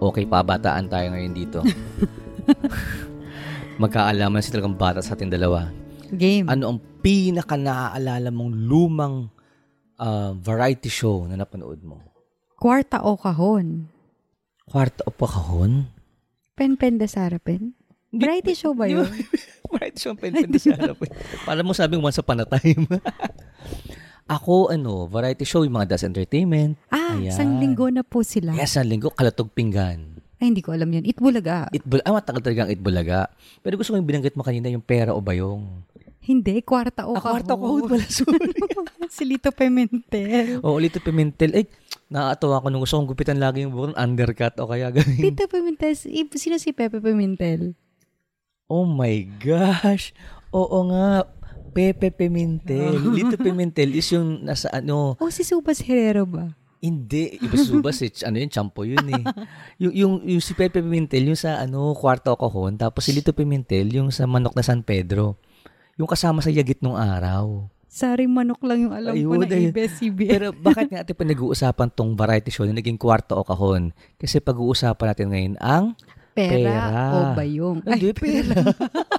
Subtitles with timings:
[0.00, 1.60] Okay, pabataan tayo ngayon dito.
[3.82, 5.68] Magkaalaman si talagang bata sa ating dalawa.
[6.08, 6.48] Game.
[6.48, 9.28] Ano ang pinaka naaalala mong lumang
[10.00, 12.00] uh, variety show na napanood mo?
[12.56, 13.92] Kwarta o kahon?
[14.64, 15.92] Kwarta o pakahon?
[16.56, 17.76] Pen-pen de Sarapen?
[18.08, 19.04] Variety show ba yun?
[19.72, 20.96] variety show ang pen-pen sa harap.
[21.44, 22.88] Para mo sabing once upon a time.
[24.30, 26.78] Ako, ano, variety show, yung mga Das Entertainment.
[26.86, 27.28] Ah, Ayan.
[27.28, 28.54] isang linggo na po sila.
[28.54, 30.22] Yes, ang linggo, Kalatog Pinggan.
[30.38, 31.02] Ay, hindi ko alam yun.
[31.02, 31.66] Itbulaga.
[31.68, 33.26] Itbul ah, matagal talaga ang Itbulaga.
[33.58, 35.82] Pero gusto ko yung binanggit mo kanina, yung pera o bayong.
[36.22, 37.90] Hindi, kwarta o Ah, kwarta kahon.
[37.90, 38.54] pala, sorry.
[39.10, 40.56] si Lito Pimentel.
[40.64, 41.50] Oo, Lito Pimentel.
[41.52, 41.64] Ay,
[42.06, 45.18] nakakatawa ko nung gusto kong gupitan lagi yung buhok, undercut o kaya ganyan.
[45.18, 47.74] Lito Pimentel, si- sino si Pepe Pimentel?
[48.64, 50.14] Oh my gosh.
[50.50, 51.26] Oo nga.
[51.70, 52.98] Pepe Pimentel.
[53.16, 56.52] Lito Pimentel is yung nasa ano, Oh, si Subas Herrero ba?
[56.80, 59.20] hindi, iba si Subas, eh, ano yun, champo yun eh.
[59.84, 63.84] yung, yung, yung si Pepe Pimentel, yung sa ano, kwarto kahon, tapos si Lito Pimentel,
[63.92, 65.36] yung sa manok na San Pedro.
[65.94, 67.68] Yung kasama sa yagit nung araw.
[67.84, 69.76] Saring manok lang yung alam ko Ayun, na ayun.
[69.76, 70.30] ABS-CBN.
[70.30, 73.92] Pero bakit nga ating pinag-uusapan tong variety show na naging kwarto o kahon?
[74.16, 75.92] Kasi pag-uusapan natin ngayon ang
[76.30, 77.02] Pera, pera.
[77.10, 77.82] o bayong?
[77.84, 78.54] Ay, Hindi, pera.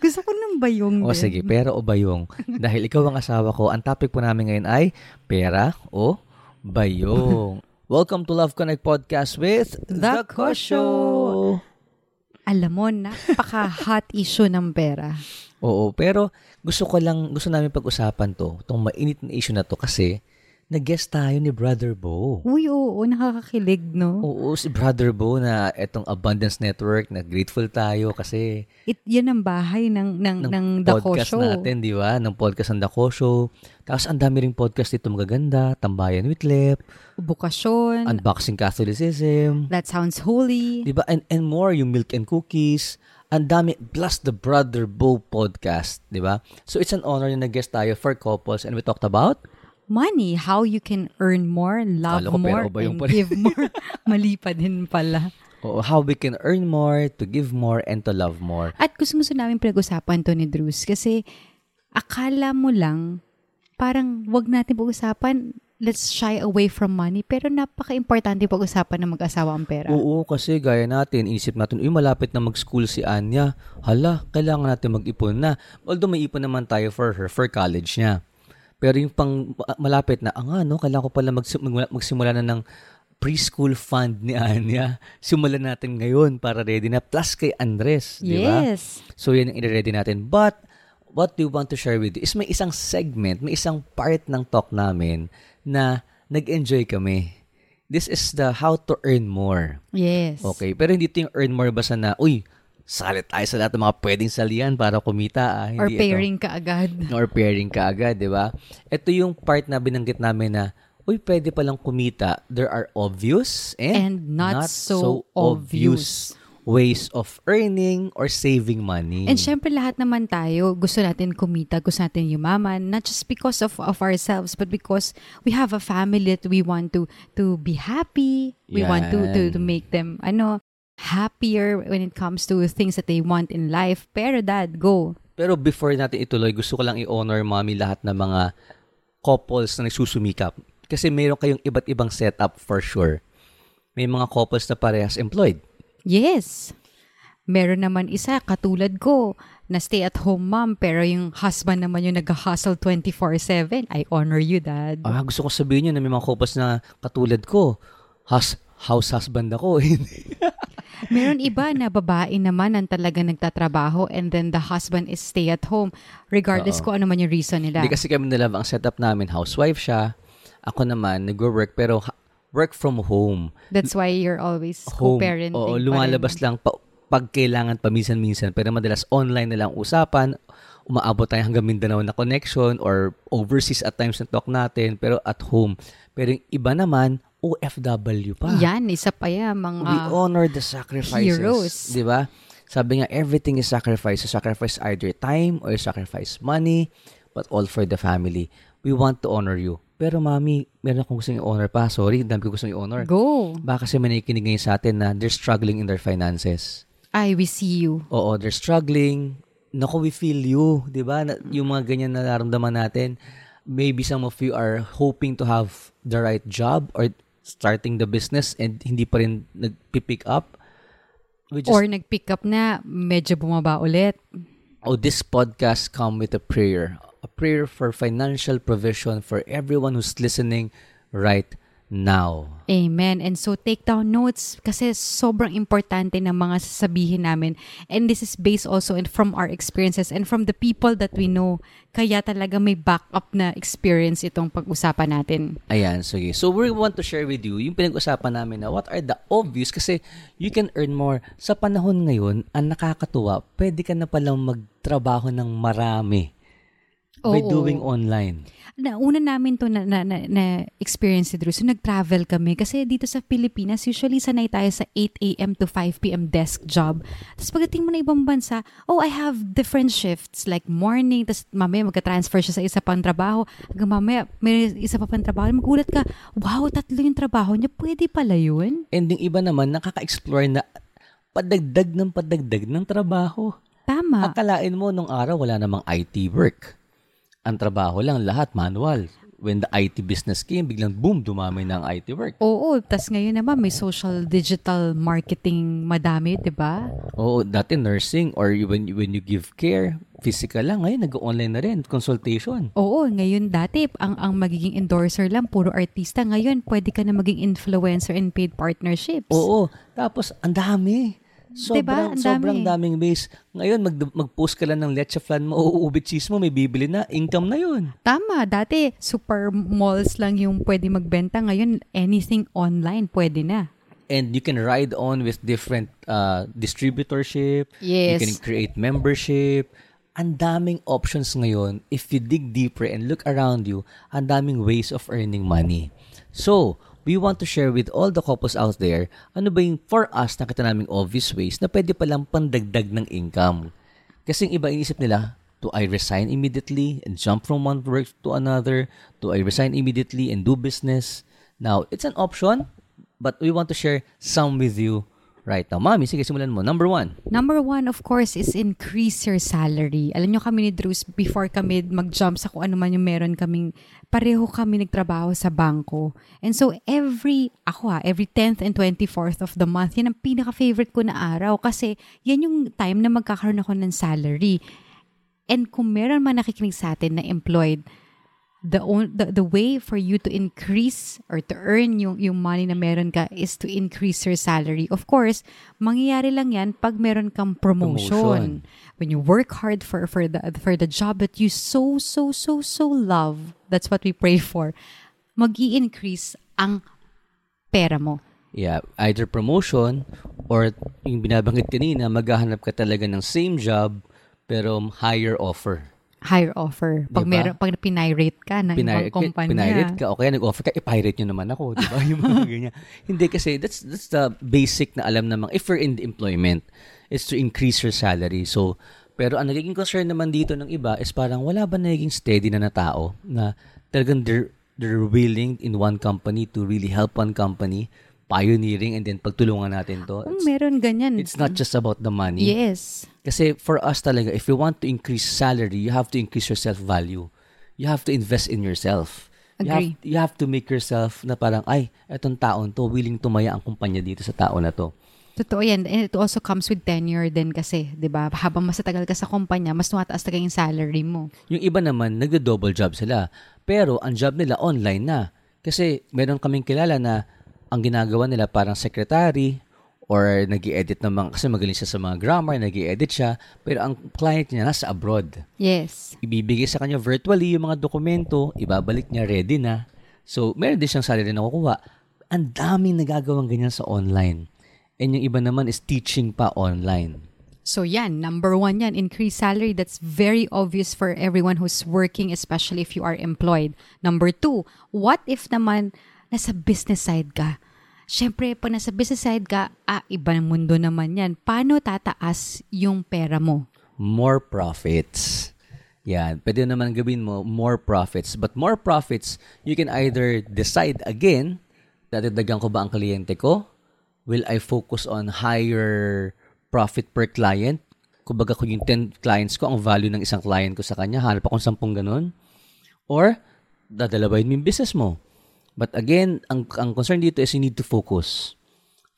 [0.00, 1.20] gusto ko ng bayong O din.
[1.20, 2.24] sige, pera o bayong.
[2.64, 4.84] Dahil ikaw ang asawa ko, ang topic po namin ngayon ay
[5.28, 6.16] pera o
[6.64, 7.60] bayong.
[7.84, 11.60] Welcome to Love Connect Podcast with The Kosho.
[12.48, 15.12] Alam mo, napaka-hot issue ng pera.
[15.60, 16.32] Oo, pero
[16.64, 20.24] gusto ko lang, gusto namin pag-usapan to, itong mainit na issue na to kasi
[20.70, 22.46] nag-guest tayo ni Brother Bo.
[22.46, 24.22] Uy, oo, nakakakilig, no?
[24.22, 29.42] Oo, si Brother Bo na itong Abundance Network na grateful tayo kasi It, yan ang
[29.42, 31.42] bahay ng, ng, ng, ng Dako podcast Show.
[31.42, 32.22] natin, di ba?
[32.22, 33.50] Ng podcast ng Dako Show.
[33.82, 36.78] Tapos ang dami ring podcast dito magaganda, Tambayan with Lep,
[37.18, 38.06] Bukasyon.
[38.06, 40.86] Unboxing Catholicism, that sounds holy.
[40.86, 41.02] di ba?
[41.10, 42.94] And, and more, yung Milk and Cookies.
[43.34, 46.38] Ang dami, plus the Brother Bo podcast, di ba?
[46.62, 49.50] So it's an honor na nag-guest tayo for couples and we talked about
[49.90, 53.66] Money, how you can earn more, love ko more, and give more.
[54.08, 55.34] Mali pa din pala.
[55.66, 58.70] oh, how we can earn more, to give more, and to love more.
[58.78, 61.26] At gusto gusto namin pinag-usapan to ni Drews kasi
[61.90, 63.18] akala mo lang
[63.74, 69.64] parang wag natin pag-usapan let's shy away from money pero napaka-importante pag-usapan ng mag-asawa ang
[69.64, 69.88] pera.
[69.88, 73.56] Oo, kasi gaya natin, inisip natin, uy, malapit na mag-school si Anya.
[73.80, 75.56] Hala, kailangan natin mag-ipon na.
[75.88, 78.20] Although may ipon naman tayo for her, for college niya.
[78.80, 82.42] Pero yung pang malapit na, ah nga, no, kailangan ko pala magsim- magmula- magsimula na
[82.42, 82.60] ng
[83.20, 84.96] preschool fund ni Anya.
[85.20, 87.04] Simulan natin ngayon para ready na.
[87.04, 88.64] Plus kay Andres, di ba?
[88.64, 89.04] Yes.
[89.12, 90.24] So yan ang i-ready natin.
[90.32, 90.56] But,
[91.14, 94.46] what we want to share with you is may isang segment, may isang part ng
[94.46, 95.28] talk namin
[95.66, 97.34] na nag-enjoy kami.
[97.90, 99.82] This is the how to earn more.
[99.90, 100.46] Yes.
[100.46, 102.46] Okay, pero hindi ito yung earn more basta na, uy,
[102.90, 105.44] salit tayo sa lahat ng mga pwedeng salian para kumita.
[105.46, 105.66] Ah.
[105.70, 106.00] Hindi Or ito.
[106.02, 106.90] pairing ka agad.
[107.14, 108.50] Or pairing ka agad, di ba?
[108.90, 110.64] Ito yung part na binanggit namin na,
[111.06, 112.42] uy, pwede palang kumita.
[112.50, 116.34] There are obvious and, And not so obvious.
[116.60, 119.24] ways of earning or saving money.
[119.26, 123.74] And syempre lahat naman tayo gusto natin kumita, gusto natin yumaman, not just because of
[123.80, 128.54] of ourselves but because we have a family that we want to to be happy.
[128.70, 129.66] We want to to, to Yan.
[129.66, 130.60] make them ano
[131.00, 134.04] happier when it comes to things that they want in life.
[134.12, 135.16] Pero dad, go.
[135.32, 138.52] Pero before natin ituloy, gusto ko lang i-honor, mami, lahat ng mga
[139.24, 140.52] couples na nagsusumikap.
[140.84, 143.24] Kasi mayroon kayong iba't ibang setup for sure.
[143.96, 145.64] May mga couples na parehas employed.
[146.04, 146.76] Yes.
[147.48, 149.34] Meron naman isa, katulad ko,
[149.70, 153.86] na stay-at-home mom, pero yung husband naman yung nag-hustle 24-7.
[153.90, 155.02] I honor you, dad.
[155.06, 157.78] Ah, gusto ko sabihin yun na may mga couples na katulad ko.
[158.28, 159.78] Hus house husband ako.
[161.08, 165.64] Meron iba na babae naman ang talaga nagtatrabaho and then the husband is stay at
[165.72, 165.88] home
[166.28, 166.90] regardless Oo.
[166.90, 167.80] kung ano man yung reason nila.
[167.80, 170.12] Hindi kasi kami nila, ang setup namin, housewife siya.
[170.60, 172.18] Ako naman, nag-work pero ha-
[172.52, 173.54] work from home.
[173.72, 175.22] That's why you're always home.
[175.22, 175.56] co-parenting.
[175.56, 176.76] Oo, lumalabas lang pa,
[177.10, 178.54] pag kailangan paminsan-minsan.
[178.54, 180.38] Pero madalas online na lang usapan.
[180.86, 184.94] Umaabot tayo hanggang Mindanao na connection or overseas at times na talk natin.
[184.98, 185.74] Pero at home.
[186.14, 188.56] Pero yung iba naman, OFW pa.
[188.60, 190.12] Yan, isa pa yan, We mga...
[190.12, 191.40] honor the sacrifices.
[191.40, 191.74] heroes.
[191.92, 192.28] Di ba?
[192.70, 194.22] Sabi nga, everything is sacrifice.
[194.22, 196.92] You sacrifice either time or you sacrifice money,
[197.34, 198.46] but all for the family.
[198.86, 199.82] We want to honor you.
[200.00, 201.92] Pero mami, meron akong gusto i-honor pa.
[201.92, 203.04] Sorry, dami ko gusto i-honor.
[203.04, 203.52] Go.
[203.60, 206.88] Baka kasi may nakikinig ngayon sa atin na they're struggling in their finances.
[207.12, 208.06] I we see you.
[208.08, 209.42] Oo, they're struggling.
[209.74, 210.86] Naku, we feel you.
[210.88, 211.26] Di ba?
[211.52, 213.20] Yung mga ganyan na nararamdaman natin,
[213.66, 218.54] maybe some of you are hoping to have the right job or starting the business
[218.58, 220.56] and hindi pa rin nag-pick up.
[221.50, 224.14] We just, Or nag-pick up na, medyo bumaba ulit.
[224.86, 226.96] oh, this podcast come with a prayer.
[227.20, 230.72] A prayer for financial provision for everyone who's listening
[231.12, 231.52] right
[231.90, 232.46] now.
[232.70, 233.18] Amen.
[233.18, 237.58] And so take down notes kasi sobrang importante ng mga sasabihin namin.
[237.90, 241.26] And this is based also in, from our experiences and from the people that we
[241.26, 241.58] know.
[241.90, 245.58] Kaya talaga may backup na experience itong pag-usapan natin.
[245.66, 246.30] Ayan, sige.
[246.30, 249.74] So we want to share with you yung pinag-usapan namin na what are the obvious
[249.74, 249.98] kasi
[250.38, 251.18] you can earn more.
[251.42, 256.38] Sa panahon ngayon, ang nakakatuwa, pwede ka na palang magtrabaho ng marami
[257.22, 257.50] by Oo.
[257.50, 258.48] doing online.
[258.80, 261.52] Nauna namin to na, na, na, na experience si Drew.
[261.52, 265.52] So nag-travel kami kasi dito sa Pilipinas, usually sanay tayo sa 8 a.m.
[265.52, 266.32] to 5 p.m.
[266.32, 267.04] desk job.
[267.36, 271.92] Tapos pagdating mo na ibang bansa, oh, I have different shifts like morning, tapos mamaya
[271.92, 273.44] magka-transfer siya sa isa pang trabaho.
[273.68, 275.52] Hanggang mamaya may isa pa pang trabaho.
[275.52, 276.00] Magulat ka,
[276.40, 277.68] wow, tatlo yung trabaho niya.
[277.68, 278.88] Pwede pala yun?
[278.88, 280.64] And yung iba naman, nakaka-explore na
[281.36, 283.52] padagdag ng padagdag ng trabaho.
[283.84, 284.30] Tama.
[284.30, 286.79] Akalain mo nung araw wala namang IT work.
[287.50, 289.10] Ang trabaho lang lahat manual.
[289.40, 292.36] When the IT business came, biglang boom, dumami ng IT work.
[292.38, 296.92] Oo, tas ngayon naman may social digital marketing madami, 'di ba?
[297.16, 300.84] Oo, dati nursing or when, you- when you give care, physical lang.
[300.84, 302.68] Ngayon, nag-online na rin, consultation.
[302.76, 306.20] Oo, ngayon dati ang ang magiging endorser lang puro artista.
[306.20, 309.32] Ngayon pwede ka na maging influencer and paid partnerships.
[309.32, 311.16] Oo, tapos ang dami.
[311.50, 311.98] Sobrang, Diba?
[312.14, 312.22] Ang dami.
[312.22, 313.26] sobrang daming base.
[313.50, 317.02] Ngayon, mag, mag-post ka lang ng leche flan mo, uuubit cheese mo, may bibili na,
[317.10, 317.90] income na yun.
[318.06, 321.42] Tama, dati super malls lang yung pwede magbenta.
[321.42, 323.74] Ngayon anything online pwede na.
[324.10, 327.70] And you can ride on with different uh, distributorship.
[327.78, 328.18] Yes.
[328.18, 329.70] You can create membership.
[330.18, 331.86] Ang daming options ngayon.
[331.94, 335.94] If you dig deeper and look around you, ang daming ways of earning money.
[336.34, 340.08] So, we want to share with all the couples out there, ano ba yung for
[340.12, 343.72] us, nakita naming obvious ways na pwede palang pandagdag ng income.
[344.24, 348.88] Kasi iba inisip nila, do I resign immediately and jump from one work to another?
[349.20, 351.24] Do I resign immediately and do business?
[351.60, 352.68] Now, it's an option,
[353.20, 355.04] but we want to share some with you
[355.50, 355.82] right now.
[355.82, 356.62] Mami, sige, simulan mo.
[356.62, 357.18] Number one.
[357.26, 360.14] Number one, of course, is increase your salary.
[360.14, 363.74] Alam nyo kami ni Drews, before kami mag-jump sa kung ano man yung meron kaming,
[364.14, 366.14] pareho kami nagtrabaho sa bangko.
[366.38, 370.94] And so, every, ako ha, every 10th and 24th of the month, yan ang pinaka-favorite
[370.94, 374.62] ko na araw kasi yan yung time na magkakaroon ako ng salary.
[375.50, 377.82] And kung meron man nakikinig sa atin na employed,
[378.62, 382.68] the, on, the the way for you to increase or to earn yung yung money
[382.68, 384.86] na meron ka is to increase your salary.
[384.92, 385.40] Of course,
[385.80, 388.12] mangyayari lang 'yan pag meron kang promotion.
[388.12, 388.50] Promotion.
[389.00, 392.60] When you work hard for for the for the job that you so so so
[392.60, 393.56] so love.
[393.72, 394.76] That's what we pray for.
[395.40, 396.84] Magi-increase ang
[397.72, 398.20] pera mo.
[398.52, 400.04] Yeah, either promotion
[400.50, 400.74] or
[401.06, 404.04] yung binabanggit kanina, maghahanap ka talaga ng same job
[404.50, 405.86] pero higher offer.
[406.20, 407.08] Higher offer.
[407.08, 407.32] Pag Diba?
[407.32, 409.48] meron pag pinirate ka ng Pinir- ibang kumpanya.
[409.56, 411.96] pinirate ka o kaya nag-offer ka, i-pirate nyo naman ako, di ba?
[412.12, 412.74] Yung mga ganyan.
[413.08, 416.60] Hindi kasi, that's, that's the basic na alam namang, if you're in the employment,
[417.08, 418.44] is to increase your salary.
[418.44, 418.76] So,
[419.16, 422.60] pero ang nagiging concern naman dito ng iba is parang wala ba naging steady na
[422.60, 423.52] na tao na
[423.88, 427.88] talagang they're, they're willing in one company to really help one company,
[428.30, 430.22] pioneering, and then pagtulungan natin to.
[430.22, 431.18] Kung meron ganyan.
[431.18, 432.46] it's not just about the money.
[432.46, 433.10] Yes.
[433.26, 436.56] Kasi for us talaga, if you want to increase salary, you have to increase your
[436.56, 437.26] self-value.
[437.74, 439.26] You have to invest in yourself.
[439.60, 439.96] You have, Agree.
[440.06, 444.00] you have to make yourself na parang, ay, etong taon to, willing tumaya ang kumpanya
[444.00, 444.94] dito sa tao na to.
[445.40, 445.88] Totoo yan.
[445.88, 448.28] And it also comes with tenure din kasi, di ba?
[448.28, 451.32] Habang mas matagal ka sa kumpanya, mas tumataas talaga yung salary mo.
[451.48, 453.32] Yung iba naman, nagdo-double job sila.
[453.64, 455.20] Pero ang job nila online na.
[455.60, 457.28] Kasi meron kaming kilala na
[457.70, 459.62] ang ginagawa nila parang secretary
[460.10, 463.86] or nag edit ng mga, kasi magaling siya sa mga grammar, nag edit siya, pero
[463.86, 465.46] ang client niya nasa abroad.
[465.54, 466.18] Yes.
[466.18, 469.86] ibibigay sa kanya virtually yung mga dokumento, ibabalik niya ready na.
[470.26, 471.78] So, meron din siyang salary na kukuha.
[472.34, 474.50] Ang daming nagagawang ganyan sa online.
[474.98, 477.30] And yung iba naman is teaching pa online.
[477.70, 479.70] So yan, number one yan, increase salary.
[479.70, 483.78] That's very obvious for everyone who's working, especially if you are employed.
[484.02, 485.94] Number two, what if naman
[486.30, 487.58] nasa business side ka?
[488.10, 491.38] Siyempre, pag nasa business side ka, ah, iba ng mundo naman yan.
[491.38, 493.70] Paano tataas yung pera mo?
[493.98, 495.50] More profits.
[496.02, 496.42] Yan.
[496.42, 498.34] Pwede naman gawin mo more profits.
[498.34, 501.62] But more profits, you can either decide again,
[502.10, 503.70] dadagdagan ko ba ang kliyente ko?
[504.26, 506.34] Will I focus on higher
[506.74, 507.78] profit per client?
[508.26, 511.46] Kumbaga kung yung 10 clients ko, ang value ng isang client ko sa kanya, hanap
[511.46, 512.34] akong 10 ganun.
[513.10, 513.38] Or,
[513.90, 515.18] dadalabahin mo yung business mo.
[515.78, 518.54] But again, ang, ang concern dito is you need to focus.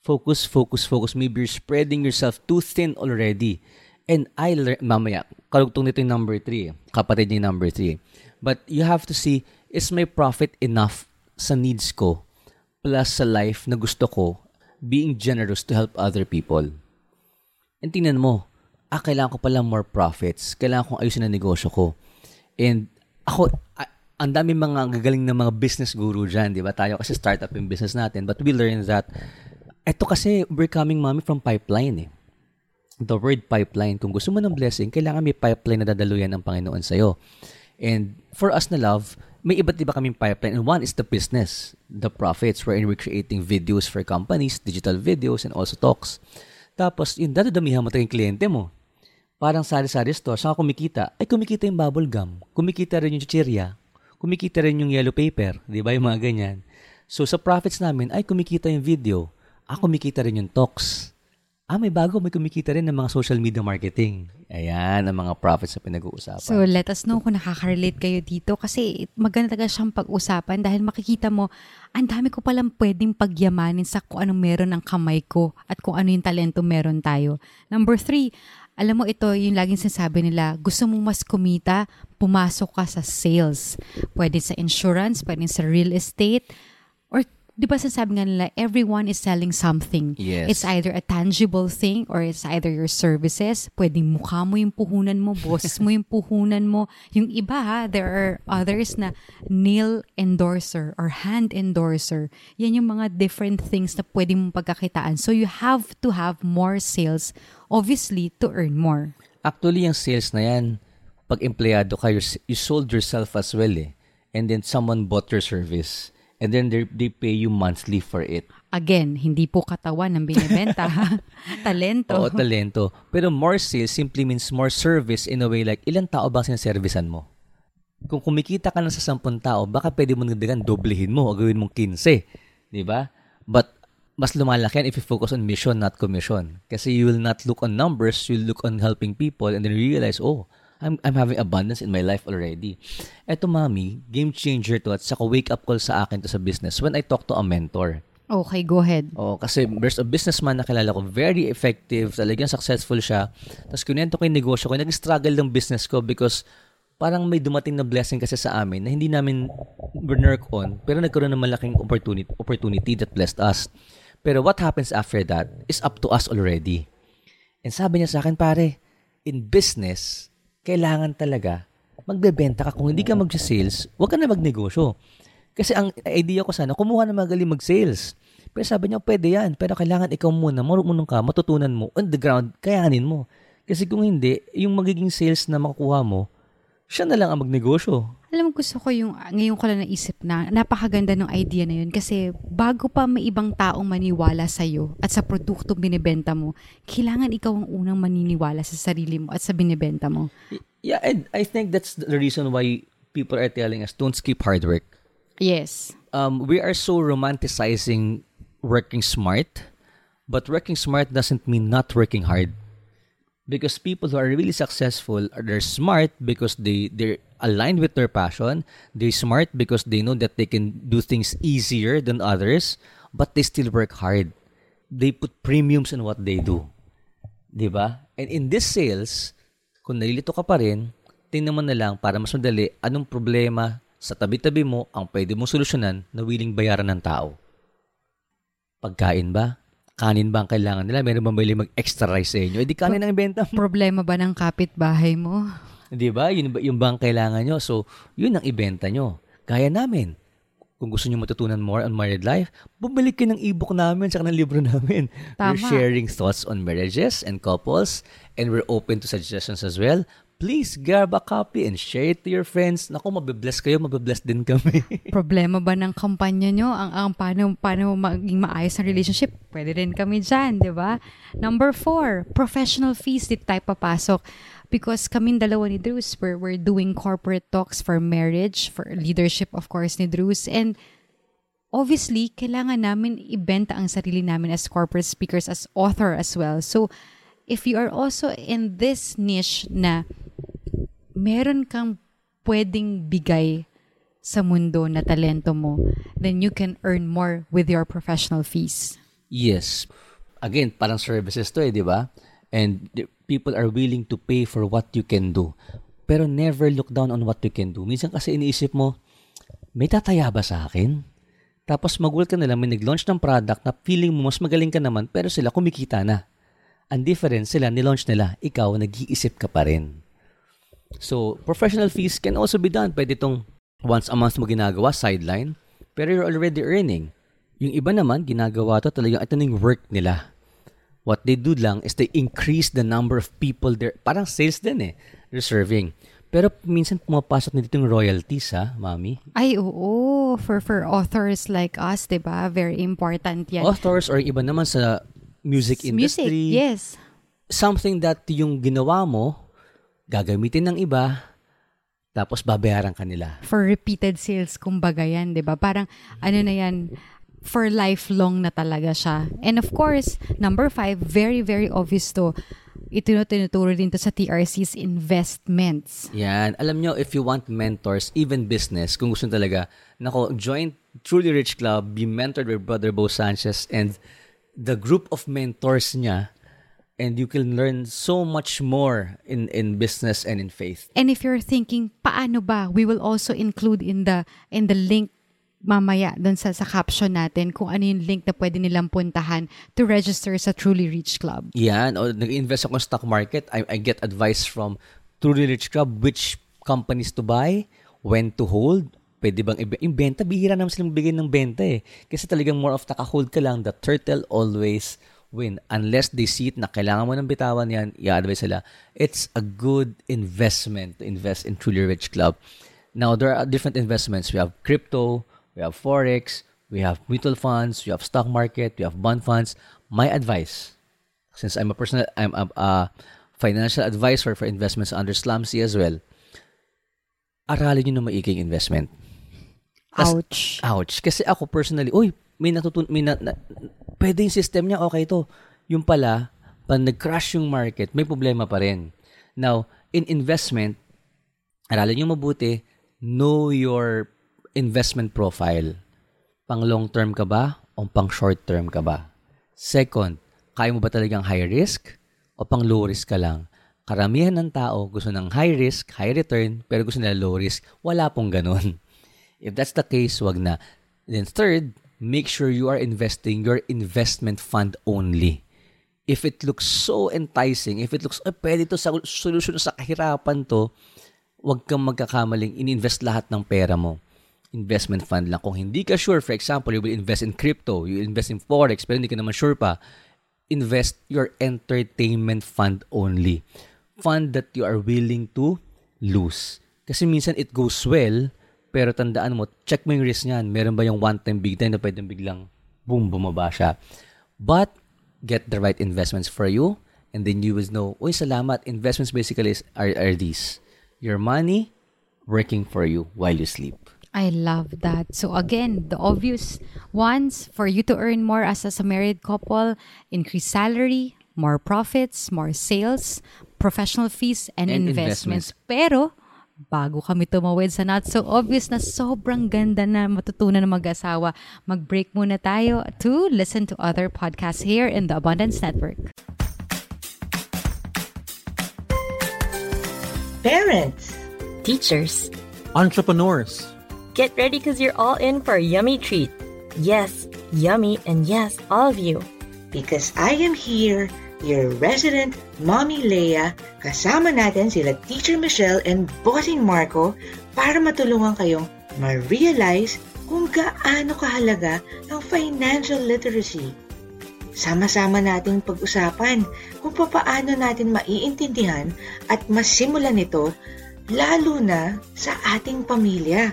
[0.03, 1.15] Focus, focus, focus.
[1.15, 3.63] Maybe you're spreading yourself too thin already.
[4.11, 6.75] And I learned, mamaya, karugtong nito yung number three.
[6.91, 8.03] Kapatid niya number three.
[8.43, 11.07] But you have to see, is my profit enough
[11.39, 12.27] sa needs ko
[12.83, 14.43] plus sa life na gusto ko
[14.83, 16.75] being generous to help other people?
[17.79, 18.51] And tingnan mo,
[18.91, 20.59] ah, kailangan ko pala more profits.
[20.59, 21.95] Kailangan kong ayusin ang negosyo ko.
[22.59, 22.91] And
[23.23, 23.92] ako, ah,
[24.23, 26.71] ang dami mga gagaling na mga business guru dyan, di ba?
[26.71, 28.23] Tayo kasi startup yung business natin.
[28.23, 29.11] But we learned that,
[29.83, 32.11] eto kasi, we're coming, mommy, from pipeline eh.
[33.03, 36.87] The word pipeline, kung gusto mo ng blessing, kailangan may pipeline na dadaluyan ng Panginoon
[36.87, 37.19] sa'yo.
[37.83, 40.55] And for us na love, may iba't iba kaming pipeline.
[40.55, 45.43] And one is the business, the profits, wherein we're creating videos for companies, digital videos,
[45.43, 46.23] and also talks.
[46.79, 48.71] Tapos, yun, dadadamihan mo ito yung kliyente mo.
[49.43, 51.11] Parang sari-sari store, saan kumikita?
[51.19, 52.39] Ay, kumikita yung bubble gum.
[52.55, 53.82] Kumikita rin yung chichirya.
[54.23, 55.59] Kumikita rin yung yellow paper.
[55.67, 55.91] Di ba?
[55.91, 56.63] Yung mga ganyan.
[57.11, 59.35] So, sa profits namin, ay, kumikita yung video.
[59.67, 61.11] Ah, kumikita rin yung talks.
[61.67, 64.31] Ah, may bago, may kumikita rin ng mga social media marketing.
[64.53, 66.45] Ayan, ang mga profits na pinag-uusapan.
[66.45, 71.33] So, let us know kung nakaka-relate kayo dito kasi maganda talaga siyang pag-usapan dahil makikita
[71.33, 71.49] mo,
[71.97, 75.97] ang dami ko palang pwedeng pagyamanin sa kung anong meron ng kamay ko at kung
[75.97, 77.41] ano yung talento meron tayo.
[77.73, 78.29] Number three,
[78.73, 81.85] alam mo ito yung laging sinasabi nila, gusto mong mas kumita,
[82.17, 83.77] pumasok ka sa sales.
[84.17, 86.49] Pwede sa insurance, pwede sa real estate,
[87.53, 90.17] di ba sinasabi nga nila, everyone is selling something.
[90.17, 90.49] Yes.
[90.49, 93.69] It's either a tangible thing or it's either your services.
[93.77, 96.89] Pwedeng mukha mo yung puhunan mo, boses mo yung puhunan mo.
[97.13, 99.13] Yung iba ha, there are others na
[99.53, 102.33] nail endorser or hand endorser.
[102.57, 105.21] Yan yung mga different things na pwede mong pagkakitaan.
[105.21, 107.37] So you have to have more sales,
[107.69, 109.13] obviously, to earn more.
[109.45, 110.81] Actually, yung sales na yan,
[111.29, 113.93] pag empleyado ka, you sold yourself as well eh.
[114.33, 116.09] And then someone bought your service.
[116.43, 118.51] And then they, they pay you monthly for it.
[118.75, 120.91] Again, hindi po katawan ng binibenta.
[121.67, 122.19] talento.
[122.19, 122.91] Oo, talento.
[123.15, 127.07] Pero more sales simply means more service in a way like ilang tao ba sinaservisan
[127.07, 127.31] mo?
[128.11, 131.63] Kung kumikita ka lang sa 10 tao, baka pwede mo nagdagan, doblehin mo o gawin
[131.63, 132.75] mong 15.
[132.75, 133.07] Di ba?
[133.47, 133.71] But
[134.19, 136.59] mas lumalaki yan if you focus on mission, not commission.
[136.67, 140.19] Kasi you will not look on numbers, you'll look on helping people and then realize,
[140.19, 140.51] oh,
[140.83, 142.77] I'm, I'm having abundance in my life already.
[143.25, 146.99] Eto, mami, game changer to at saka wake-up call sa akin to sa business when
[146.99, 148.03] I talk to a mentor.
[148.33, 149.13] Okay, go ahead.
[149.13, 153.29] Oh, kasi there's a businessman na kilala ko, very effective, talagang successful siya.
[153.69, 156.43] Tapos kunento ko yung negosyo ko, nag-struggle ng business ko because
[156.97, 159.53] parang may dumating na blessing kasi sa amin na hindi namin
[159.93, 163.69] work on, pero nagkaroon ng malaking opportunity, opportunity that blessed us.
[164.25, 166.89] Pero what happens after that is up to us already.
[167.61, 168.81] And sabi niya sa akin, pare,
[169.29, 170.32] in business,
[170.63, 171.67] kailangan talaga
[172.07, 172.75] magbebenta ka.
[172.75, 174.99] Kung hindi ka mag-sales, huwag ka na magnegosyo.
[175.53, 178.17] Kasi ang idea ko sana, kumuha na magaling mag-sales.
[178.53, 179.55] Pero sabi niya, pwede yan.
[179.57, 183.29] Pero kailangan ikaw muna, marunong ka, matutunan mo, on the ground, kayanin mo.
[183.69, 186.29] Kasi kung hindi, yung magiging sales na makukuha mo,
[186.89, 188.22] siya na lang ang magnegosyo.
[188.33, 191.93] Alam mo, gusto ko yung, ngayon ko lang naisip na, napakaganda ng idea na yun
[191.93, 196.57] kasi bago pa may ibang taong maniwala sa'yo at sa produktong binibenta mo,
[196.89, 200.33] kailangan ikaw ang unang maniniwala sa sarili mo at sa binibenta mo.
[200.81, 204.65] Yeah, and I think that's the reason why people are telling us, don't skip hard
[204.65, 204.89] work.
[205.37, 205.93] Yes.
[206.17, 208.25] Um, we are so romanticizing
[208.65, 209.69] working smart,
[210.25, 212.57] but working smart doesn't mean not working hard.
[213.49, 218.63] Because people who are really successful they're smart because they they're aligned with their passion.
[218.95, 222.79] They're smart because they know that they can do things easier than others,
[223.11, 224.31] but they still work hard.
[224.89, 226.71] They put premiums in what they do.
[227.51, 228.07] 'Di ba?
[228.15, 229.35] And in this sales,
[229.83, 230.95] kung nalilito ka pa rin,
[231.29, 235.51] tingnan mo na lang para mas madali anong problema sa tabi-tabi mo ang pwede mong
[235.51, 237.39] solusyonan na willing bayaran ng tao.
[238.83, 239.62] Pagkain ba?
[240.03, 241.07] Kanin ba ang kailangan nila?
[241.07, 242.59] Meron ba bili mag-extra rice sa inyo?
[242.59, 243.55] Eh di kanin ang benta mo.
[243.55, 245.47] Problema ba ng kapitbahay mo?
[245.87, 246.27] Di ba?
[246.35, 247.63] Yun, ba- yung ba ang kailangan nyo?
[247.63, 247.87] So,
[248.19, 249.23] yun ang ibenta nyo.
[249.47, 250.19] Kaya namin.
[250.83, 252.51] Kung gusto nyo matutunan more on married life,
[252.83, 255.07] bumili kayo ng ebook namin sa ng libro namin.
[255.39, 255.71] We're Tama.
[255.71, 258.03] sharing thoughts on marriages and couples
[258.35, 260.03] and we're open to suggestions as well.
[260.43, 262.91] Please grab a copy and share it to your friends.
[262.91, 264.83] Naku, mabibless kayo, mabibless din kami.
[265.15, 266.67] Problema ba ng kampanya nyo?
[266.67, 269.31] Ang, ang paano, paano maging maayos ang relationship?
[269.55, 270.99] Pwede rin kami dyan, di ba?
[271.39, 273.31] Number four, professional fees.
[273.31, 274.27] Dito tayo papasok.
[274.67, 279.71] Because kaming dalawa ni Drews, we're, we're doing corporate talks for marriage, for leadership, of
[279.71, 280.51] course, ni Drews.
[280.51, 280.75] And
[281.71, 286.59] obviously, kailangan namin ibenta ang sarili namin as corporate speakers, as author as well.
[286.59, 286.91] So,
[287.47, 290.03] if you are also in this niche na
[291.15, 291.99] meron kang
[292.47, 293.67] pwedeng bigay
[294.23, 295.83] sa mundo na talento mo,
[296.15, 298.95] then you can earn more with your professional fees.
[299.27, 299.91] Yes.
[300.39, 302.11] Again, parang services to eh, di ba?
[302.55, 302.87] And
[303.27, 305.55] people are willing to pay for what you can do.
[306.07, 307.83] Pero never look down on what you can do.
[307.83, 308.99] Minsan kasi iniisip mo,
[309.73, 311.03] may tataya ba sa akin?
[311.63, 315.07] Tapos magulat ka nila, may nag-launch ng product na feeling mo mas magaling ka naman,
[315.07, 316.27] pero sila kumikita na.
[316.93, 320.02] Ang difference sila, nilaunch nila, ikaw, nag-iisip ka pa rin.
[320.99, 322.93] So, professional fees can also be done.
[322.93, 323.45] Pwede itong
[323.83, 325.57] once a month mo ginagawa, sideline,
[325.95, 327.13] pero you're already earning.
[327.59, 330.35] Yung iba naman, ginagawa to talagang ito na yung work nila.
[331.03, 333.99] What they do lang is they increase the number of people there.
[334.07, 334.95] Parang sales din eh.
[335.31, 335.95] They're serving.
[336.33, 339.19] Pero minsan pumapasok na dito yung royalties ha, mami.
[339.35, 340.39] Ay, oo.
[340.39, 342.47] For, for authors like us, di ba?
[342.49, 343.67] Very important yan.
[343.67, 345.03] Authors or iba naman sa
[345.43, 346.55] music Music, industry.
[346.55, 346.95] yes.
[347.51, 349.42] Something that yung ginawa mo,
[350.09, 351.33] gagamitin ng iba,
[352.13, 353.41] tapos babayaran ka nila.
[353.47, 355.57] For repeated sales, kumbaga yan, di ba?
[355.57, 355.89] Parang,
[356.21, 356.93] ano na yan,
[357.43, 359.33] for lifelong na talaga siya.
[359.43, 362.37] And of course, number five, very, very obvious to,
[362.93, 366.13] ito na tinuturo din to sa TRC's investments.
[366.13, 366.53] Yan.
[366.61, 369.67] Alam nyo, if you want mentors, even business, kung gusto talaga,
[369.97, 373.97] nako, join Truly Rich Club, be mentored by Brother Bo Sanchez and
[374.53, 376.29] the group of mentors niya
[377.03, 380.87] and you can learn so much more in, in business and in faith.
[380.95, 382.71] And if you're thinking, paano ba?
[382.71, 384.23] We will also include in the
[384.55, 385.11] in the link
[385.67, 389.83] mamaya dun sa, sa caption natin kung ano yung link na pwede nilang puntahan to
[389.87, 391.51] register sa Truly Rich Club.
[391.59, 391.99] Yan.
[391.99, 393.51] O, nag-invest ako sa stock market.
[393.51, 394.79] I, I get advice from
[395.19, 397.67] Truly Rich Club which companies to buy,
[398.03, 398.91] when to hold,
[399.23, 401.87] pwede bang ibe- yung benta, bihira naman silang bigay ng benta eh.
[402.11, 404.99] Kasi talagang more of naka-hold ka lang, the turtle always
[405.33, 405.59] win.
[405.73, 408.63] Unless they see it na kailangan mo ng bitawan yan, i-advise sila,
[408.95, 412.37] it's a good investment to invest in Truly Rich Club.
[412.95, 414.31] Now, there are different investments.
[414.33, 415.25] We have crypto,
[415.57, 419.57] we have forex, we have mutual funds, we have stock market, we have bond funds.
[419.89, 420.77] My advice,
[421.33, 422.71] since I'm a personal, I'm a, a
[423.33, 426.01] financial advisor for investments under Slamsy as well,
[427.49, 428.89] aralin nyo na maiging investment.
[429.97, 430.61] Tas- Ouch.
[430.65, 430.95] Ouch.
[431.05, 433.33] Kasi ako personally, uy, may natutun, may na, na,
[434.03, 435.31] pwede yung system niya, okay to.
[435.71, 436.35] Yung pala,
[436.67, 438.91] pag nag-crash yung market, may problema pa rin.
[439.39, 440.75] Now, in investment,
[441.71, 442.67] aralin nyo mabuti,
[442.99, 444.11] know your
[444.59, 445.79] investment profile.
[446.51, 449.07] Pang long term ka ba o pang short term ka ba?
[449.55, 450.19] Second,
[450.59, 451.95] kaya mo ba talagang high risk
[452.35, 453.47] o pang low risk ka lang?
[453.87, 457.63] Karamihan ng tao gusto ng high risk, high return, pero gusto nila low risk.
[457.87, 458.83] Wala pong ganun.
[459.43, 460.59] If that's the case, wag na.
[461.07, 465.47] Then third, make sure you are investing your investment fund only.
[466.11, 470.51] If it looks so enticing, if it looks, oh, pwede to sa solution sa kahirapan
[470.51, 470.75] to,
[471.39, 474.03] wag kang magkakamaling in-invest lahat ng pera mo.
[474.51, 475.39] Investment fund lang.
[475.47, 478.83] Kung hindi ka sure, for example, you will invest in crypto, you invest in forex,
[478.83, 479.79] pero hindi ka naman sure pa,
[480.51, 483.47] invest your entertainment fund only.
[484.03, 485.63] Fund that you are willing to
[486.03, 486.59] lose.
[486.83, 488.27] Kasi minsan it goes well,
[488.73, 490.49] pero tandaan mo, check mo yung risk niyan.
[490.49, 492.49] Meron ba yung one-time big time na pwedeng biglang
[492.89, 493.77] boom, bumaba siya.
[494.41, 494.75] But,
[495.23, 496.79] get the right investments for you
[497.15, 498.65] and then you will know, uy, salamat.
[498.65, 500.61] Investments basically is, are, are these.
[501.01, 501.73] Your money
[502.27, 503.77] working for you while you sleep.
[504.15, 505.15] I love that.
[505.15, 506.59] So again, the obvious
[506.93, 509.75] ones for you to earn more as, as a married couple,
[510.11, 513.23] increase salary, more profits, more sales,
[513.59, 515.55] professional fees, and, And investments.
[515.67, 516.13] Pero,
[516.71, 521.35] bago kami tumawid sa not so obvious na sobrang ganda na matutunan ng mag-asawa,
[521.67, 525.99] mag-break muna tayo to listen to other podcasts here in the Abundance Network.
[530.43, 531.15] Parents,
[531.63, 532.31] Teachers,
[532.75, 533.67] Entrepreneurs.
[534.13, 536.29] get ready because you're all in for a yummy treat.
[536.77, 539.23] Yes, yummy, and yes, all of you.
[539.73, 541.09] because I am here,
[541.43, 543.53] your resident Mommy Leia,
[543.83, 547.13] kasama natin sila Teacher Michelle and Bossing Marco
[547.53, 548.67] para matulungan kayong
[549.03, 549.99] ma-realize
[550.31, 553.75] kung gaano kahalaga ang financial literacy.
[554.53, 556.45] Sama-sama nating pag-usapan
[556.81, 558.93] kung papaano natin maiintindihan
[559.33, 560.53] at masimulan ito
[561.11, 563.53] lalo na sa ating pamilya.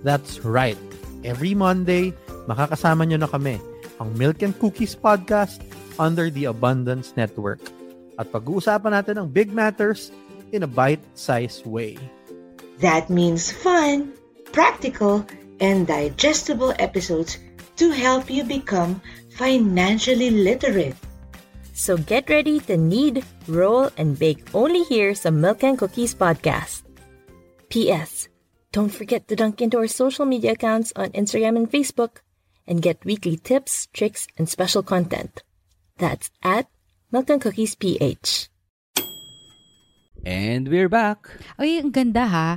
[0.00, 0.80] That's right.
[1.20, 2.16] Every Monday,
[2.48, 3.60] makakasama nyo na kami,
[4.00, 5.60] ang Milk and Cookies Podcast
[6.00, 7.60] under the Abundance Network.
[8.16, 10.08] At pag-uusapan natin ang big matters
[10.50, 12.00] in a bite-sized way.
[12.80, 14.16] That means fun,
[14.56, 15.22] practical,
[15.60, 17.36] and digestible episodes
[17.76, 19.04] to help you become
[19.36, 20.96] financially literate.
[21.76, 26.84] So get ready to knead, roll, and bake only here sa Milk and Cookies podcast.
[27.72, 28.28] P.S.
[28.72, 32.20] Don't forget to dunk into our social media accounts on Instagram and Facebook
[32.70, 35.42] and get weekly tips, tricks, and special content.
[35.98, 36.70] That's at
[37.10, 38.46] Milk and Cookies PH.
[40.22, 41.26] And we're back.
[41.58, 42.48] Ay, ang ganda ha.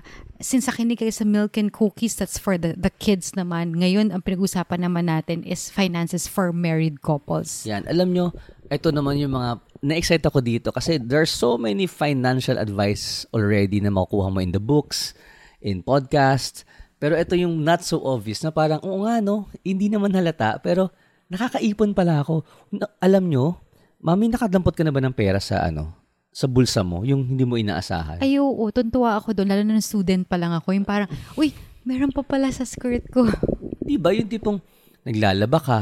[0.43, 3.79] Since nakinig kayo sa milk and cookies, that's for the, the kids naman.
[3.79, 7.63] Ngayon, ang pinag-usapan naman natin is finances for married couples.
[7.63, 8.35] Yan, alam nyo,
[8.67, 13.87] ito naman yung mga, na-excite ako dito kasi there's so many financial advice already na
[13.87, 15.15] makukuha mo in the books,
[15.63, 16.67] in podcasts,
[17.03, 20.87] pero ito yung not so obvious na parang, oo nga no, hindi naman halata, pero
[21.27, 22.47] nakakaipon pala ako.
[22.71, 23.59] Na, alam nyo,
[23.99, 25.91] mami, nakadampot ka na ba ng pera sa ano,
[26.31, 28.23] sa bulsa mo, yung hindi mo inaasahan?
[28.23, 29.51] Ay, oo, tuntua ako doon.
[29.51, 30.71] Lalo na ng student pa lang ako.
[30.71, 31.51] Yung parang, uy,
[31.83, 33.27] meron pa pala sa skirt ko.
[33.83, 34.63] Di ba yung tipong
[35.03, 35.79] naglalaba ka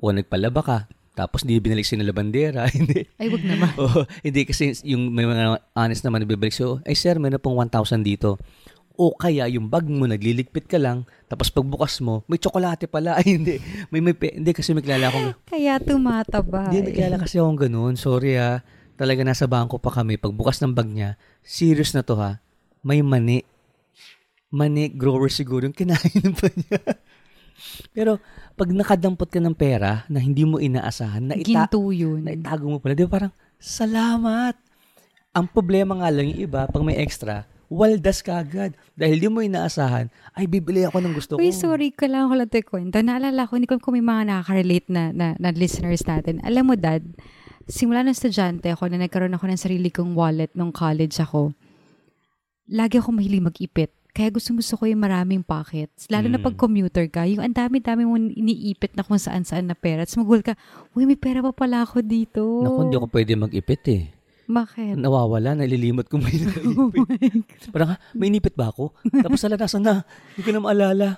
[0.00, 0.78] o nagpalaba ka,
[1.12, 3.04] tapos hindi binalik sa'yo ng labandera, hindi.
[3.20, 3.68] Ay, wag naman.
[3.84, 7.60] Oo, hindi kasi yung may mga honest naman na bibalik sa'yo, ay sir, meron pong
[7.60, 8.40] 1,000 dito.
[8.94, 13.16] O kaya yung bag mo, nagliligpit ka lang, tapos pagbukas mo, may tsokolate pala.
[13.18, 13.56] Ay, hindi.
[13.88, 16.68] May, may, pe- hindi kasi may kilala akong, Kaya tumataba.
[16.68, 17.96] hindi, may kilala kasi akong ganun.
[17.96, 18.60] Sorry ah.
[18.92, 20.20] Talaga nasa bangko pa kami.
[20.20, 22.38] Pagbukas ng bag niya, serious na to ha.
[22.84, 23.42] May mani.
[24.52, 26.80] Mani, grower siguro yung kinain pa niya.
[27.96, 28.20] Pero,
[28.52, 32.20] pag nakadampot ka ng pera na hindi mo inaasahan, na ita- yun.
[32.20, 32.92] na itago mo pala.
[32.92, 34.52] Di ba parang, salamat.
[35.32, 38.76] Ang problema nga lang yung iba, pag may extra, waldas ka agad.
[38.92, 41.38] Dahil di mo inaasahan, ay, bibili ako ng gusto ko.
[41.40, 42.96] Uy, sorry, kailangan ko lang ito ikwento.
[43.00, 46.44] Naalala ko, hindi ko kung may mga nakaka-relate na, na, na listeners natin.
[46.44, 47.00] Alam mo, Dad,
[47.64, 51.56] simula ng estudyante ako na nagkaroon ako ng sarili kong wallet nung college ako,
[52.68, 53.90] lagi ako mahilig mag-ipit.
[54.12, 56.04] Kaya gusto gusto ko yung maraming pockets.
[56.12, 56.44] Lalo na Mm.
[56.44, 60.04] pag commuter ka, yung ang dami-dami mo iniipit na kung saan-saan na pera.
[60.04, 60.52] Tapos magul ka,
[60.92, 62.44] uy, may pera pa pala ako dito.
[62.60, 64.02] Naku, hindi ako pwede mag-ipit eh.
[64.44, 64.98] Bakit?
[64.98, 66.34] Nawawala, nalilimot ko may
[66.66, 67.70] Oh naipit.
[67.70, 68.90] Parang, ha, may inipit ba ako?
[69.22, 70.02] Tapos ala, nasa na?
[70.34, 71.08] Hindi ko na maalala.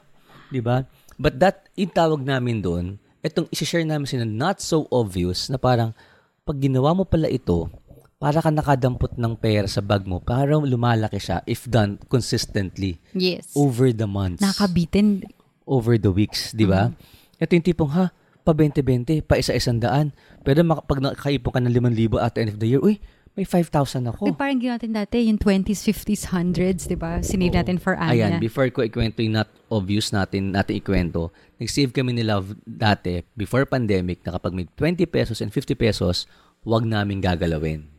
[0.48, 0.84] Di ba?
[1.14, 2.86] But that, yung tawag namin doon,
[3.20, 5.96] itong isi-share namin sila not so obvious na parang,
[6.42, 7.70] pag ginawa mo pala ito,
[8.16, 13.52] para ka nakadampot ng pera sa bag mo, para lumalaki siya if done consistently Yes.
[13.52, 15.24] over the months, Nakabitin.
[15.64, 16.92] over the weeks, di ba?
[17.36, 18.12] Ito yung tipong, ha,
[18.44, 20.12] pa 20-20, pa isa-isang daan.
[20.44, 23.00] Pero mak- pag nakaipon ka ng 5,000 at the end of the year, uy,
[23.34, 24.30] may 5,000 ako.
[24.30, 27.18] Uy, parang ginawa natin dati, yung 20s, 50s, 100s, di ba?
[27.18, 27.58] Sinave Oo.
[27.58, 28.38] natin for Ayan, Anya.
[28.38, 33.66] before ko ikwento yung not obvious natin, natin ikwento, nag-save kami ni Love dati, before
[33.66, 36.30] pandemic, na kapag may 20 pesos and 50 pesos,
[36.62, 37.90] wag namin gagalawin.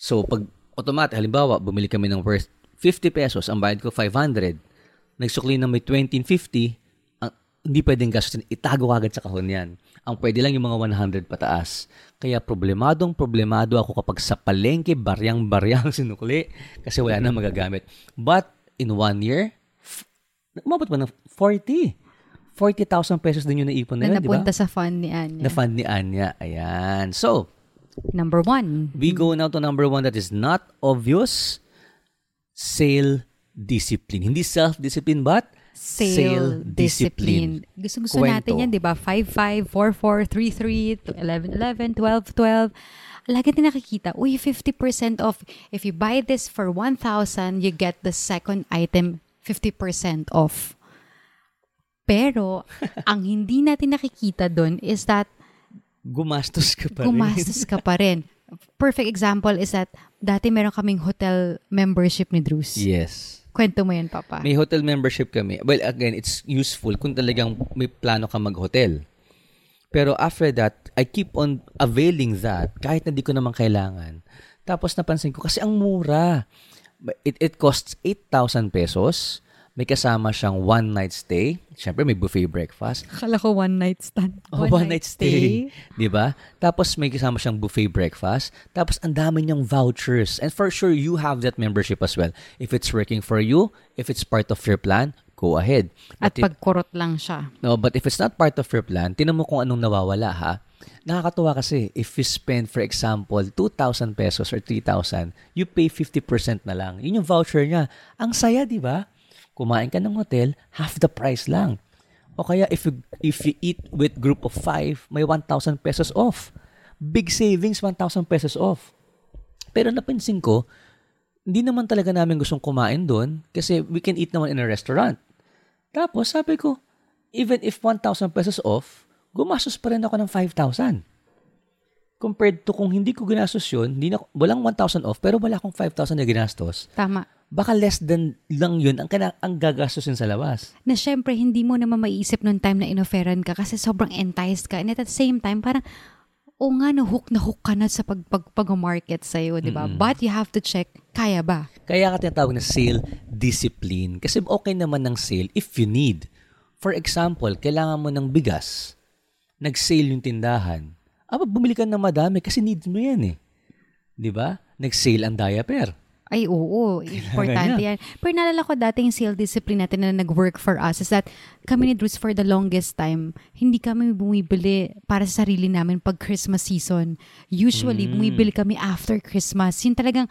[0.00, 0.48] So, pag
[0.80, 2.48] automatic, halimbawa, bumili kami ng worth
[2.80, 4.56] 50 pesos, ang bayad ko 500,
[5.20, 6.87] nagsukli na may 20 and 50, ang,
[7.68, 9.68] hindi pwedeng gastusin, itago agad sa kahon yan.
[10.08, 10.80] Ang pwede lang yung mga
[11.20, 11.84] 100 pataas.
[12.16, 16.48] Kaya problemadong problemado ako kapag sa palengke, baryang-baryang sinukli
[16.80, 17.84] kasi wala na magagamit.
[18.16, 18.48] But,
[18.80, 19.52] in one year,
[20.64, 21.92] umabot ba ng 40?
[22.56, 24.40] 40,000 pesos din yung naipon na, na yun, di ba?
[24.40, 25.44] napunta sa fund ni Anya.
[25.44, 26.34] Na fund ni Anya.
[26.40, 27.12] Ayan.
[27.12, 27.52] So,
[28.14, 28.94] Number one.
[28.94, 31.60] we go now to number one that is not obvious.
[32.56, 34.26] Sale discipline.
[34.26, 37.62] Hindi self-discipline, but Sale, discipline.
[37.78, 38.34] Gusto gusto Kwento.
[38.34, 38.98] natin yan, di ba?
[38.98, 42.74] 5, 5, 4, 4, 3, 3, 11, 11, 12, 12.
[43.30, 45.46] Lagi natin nakikita, uy, 50% off.
[45.70, 50.74] If you buy this for 1,000, you get the second item 50% off.
[52.08, 52.66] Pero,
[53.10, 55.28] ang hindi natin nakikita doon is that
[56.02, 57.08] gumastos ka pa rin.
[57.12, 58.24] gumastos ka pa rin.
[58.80, 62.80] Perfect example is that dati meron kaming hotel membership ni Drews.
[62.80, 63.37] Yes.
[63.58, 64.38] Kwento mo yan, Papa.
[64.46, 65.58] May hotel membership kami.
[65.66, 69.02] Well, again, it's useful kung talagang may plano ka mag-hotel.
[69.90, 74.22] Pero after that, I keep on availing that kahit na di ko naman kailangan.
[74.62, 76.46] Tapos napansin ko, kasi ang mura.
[77.26, 79.42] It, it costs 8,000 pesos.
[79.78, 81.62] May kasama siyang one night stay.
[81.78, 83.06] Siyempre, may buffet breakfast.
[83.14, 84.42] Akala ko one night stand.
[84.50, 85.70] Oh, one, night stay.
[85.94, 86.34] Di ba?
[86.58, 88.50] Tapos may kasama siyang buffet breakfast.
[88.74, 90.42] Tapos ang dami niyang vouchers.
[90.42, 92.34] And for sure, you have that membership as well.
[92.58, 95.94] If it's working for you, if it's part of your plan, go ahead.
[96.18, 97.54] At But if- pagkurot lang siya.
[97.62, 100.52] No, but if it's not part of your plan, tinan mo kung anong nawawala ha.
[101.06, 106.74] Nakakatuwa kasi if you spend for example 2,000 pesos or 3,000, you pay 50% na
[106.74, 106.98] lang.
[106.98, 107.86] Yun yung voucher niya.
[108.18, 109.06] Ang saya, di ba?
[109.58, 111.82] Kumain ka ng hotel, half the price lang.
[112.38, 116.54] O kaya if you, if you eat with group of 5, may 1,000 pesos off.
[117.02, 117.98] Big savings, 1,000
[118.30, 118.94] pesos off.
[119.74, 120.62] Pero napansin ko,
[121.42, 125.18] hindi naman talaga namin gustong kumain doon kasi we can eat naman in a restaurant.
[125.90, 126.78] Tapos sabi ko,
[127.34, 131.02] even if 1,000 pesos off, gumastos pa rin ako ng 5,000.
[132.18, 135.70] Compared to kung hindi ko ginastos yun, hindi na, walang 1,000 off, pero wala akong
[135.70, 137.22] 5,000 na ginastos, Tama.
[137.46, 140.74] baka less than lang yun ang, kana, ang gagastusin sa labas.
[140.82, 144.82] Na syempre, hindi mo naman maiisip nung time na inoferan ka kasi sobrang enticed ka.
[144.82, 145.86] And at the same time, parang,
[146.58, 149.86] o nga, no, hook na hook ka na sa pag, pag, pag-market sa'yo, di ba?
[149.86, 151.70] But you have to check, kaya ba?
[151.86, 152.98] Kaya ka tinatawag na sale
[153.30, 154.18] discipline.
[154.18, 156.26] Kasi okay naman ng sale if you need.
[156.82, 158.98] For example, kailangan mo ng bigas.
[159.62, 160.97] Nag-sale yung tindahan.
[161.28, 163.36] Aba, bumili ka ng madami kasi need mo yan eh.
[164.16, 164.56] Di ba?
[164.80, 165.92] Nag-sale ang diaper.
[166.28, 167.00] Ay, oo.
[167.08, 167.96] Importante yan.
[168.20, 171.28] Pero naalala ko dati yung sale discipline natin na nag-work for us is that
[171.64, 176.20] kami ni Drews for the longest time, hindi kami bumibili para sa sarili namin pag
[176.20, 177.16] Christmas season.
[177.48, 179.80] Usually, bumibili kami after Christmas.
[179.84, 180.28] Yung talagang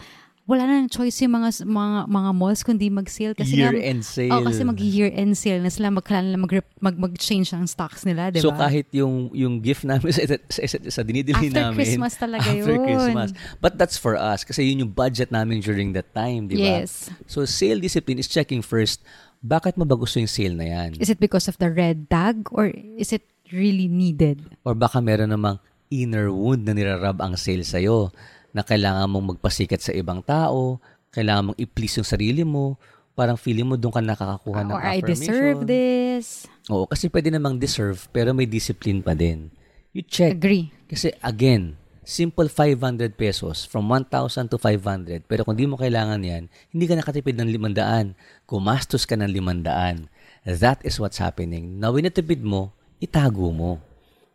[0.47, 4.31] wala na ng choice yung mga mga mga malls kundi mag-sale kasi nga- Year-end sale.
[4.31, 8.47] Oh, kasi mag-year-end sale na sila magkailangan mag, mag, mag-change ang stocks nila, di ba?
[8.47, 11.77] So kahit yung yung gift namin sa sa, isa't isa, dinidili After namin.
[11.83, 12.87] Christmas talaga after yun.
[12.87, 13.29] Christmas.
[13.59, 16.79] But that's for us kasi yun yung budget namin during that time, di ba?
[16.79, 17.11] Yes.
[17.27, 19.03] So sale discipline is checking first,
[19.43, 20.95] bakit mo ba gusto yung sale na yan?
[20.95, 24.47] Is it because of the red tag or is it really needed?
[24.63, 25.59] Or baka meron namang
[25.91, 28.11] inner wound na nirarab ang sale sa'yo
[28.57, 30.81] na kailangan mong magpasikat sa ibang tao,
[31.13, 32.73] kailangan mong i-please yung sarili mo,
[33.13, 35.29] parang feeling mo doon ka nakakakuha ng or I affirmation.
[35.29, 36.49] deserve this.
[36.73, 39.53] Oo, kasi pwede namang deserve pero may discipline pa din.
[39.93, 40.37] You check.
[40.37, 40.73] Agree.
[40.89, 45.25] Kasi again, simple 500 pesos from 1,000 to 500.
[45.25, 48.13] Pero kung di mo kailangan yan, hindi ka nakatipid ng 500.
[48.45, 50.09] Gumastos ka ng 500.
[50.47, 51.81] That is what's happening.
[51.81, 52.71] Now, winatipid mo,
[53.03, 53.83] itago mo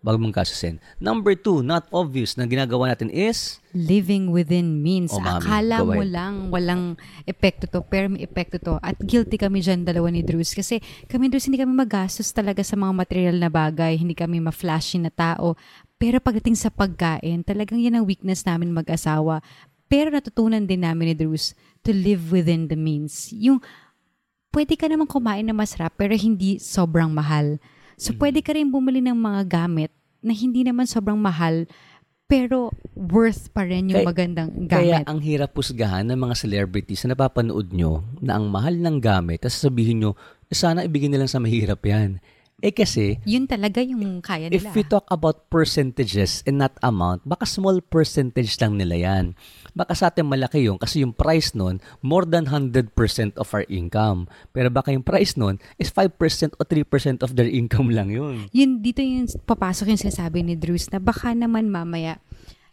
[0.03, 0.83] bago mong kasusin.
[0.99, 5.15] Number two, not obvious na ginagawa natin is living within means.
[5.15, 6.11] Oh, mami, Akala go mo ahead.
[6.11, 6.83] lang walang
[7.23, 8.83] epekto to, pero may epekto to.
[8.83, 10.53] At guilty kami dyan, dalawa ni Drews.
[10.53, 13.95] Kasi kami, Drews, hindi kami magastos talaga sa mga material na bagay.
[13.95, 15.55] Hindi kami ma-flashy na tao.
[16.03, 19.38] Pero pagdating sa pagkain, talagang yan ang weakness namin mag-asawa.
[19.87, 21.55] Pero natutunan din namin ni Drews
[21.87, 23.31] to live within the means.
[23.31, 23.62] Yung
[24.51, 27.62] pwede ka naman kumain na masarap pero hindi sobrang mahal.
[27.95, 31.67] So, pwede ka rin bumili ng mga gamit na hindi naman sobrang mahal
[32.25, 35.07] pero worth pa rin yung Kaya- magandang Kaya gamit.
[35.07, 39.61] ang hirap pusgahan ng mga celebrities na napapanood nyo na ang mahal ng gamit, tapos
[39.61, 40.11] sabihin nyo,
[40.49, 42.25] "Eh, sana ibigay nilang sa mahirap yan.
[42.62, 44.70] Eh kasi, Yun talaga yung kaya if nila.
[44.70, 49.25] we talk about percentages and not amount, baka small percentage lang nila yan.
[49.75, 52.94] Baka sa atin malaki yung kasi yung price nun, more than 100%
[53.35, 54.31] of our income.
[54.55, 56.14] Pero baka yung price nun is 5%
[56.55, 58.46] o 3% of their income lang yun.
[58.55, 62.22] yun, dito yung papasok yung sinasabi ni Drews na baka naman mamaya,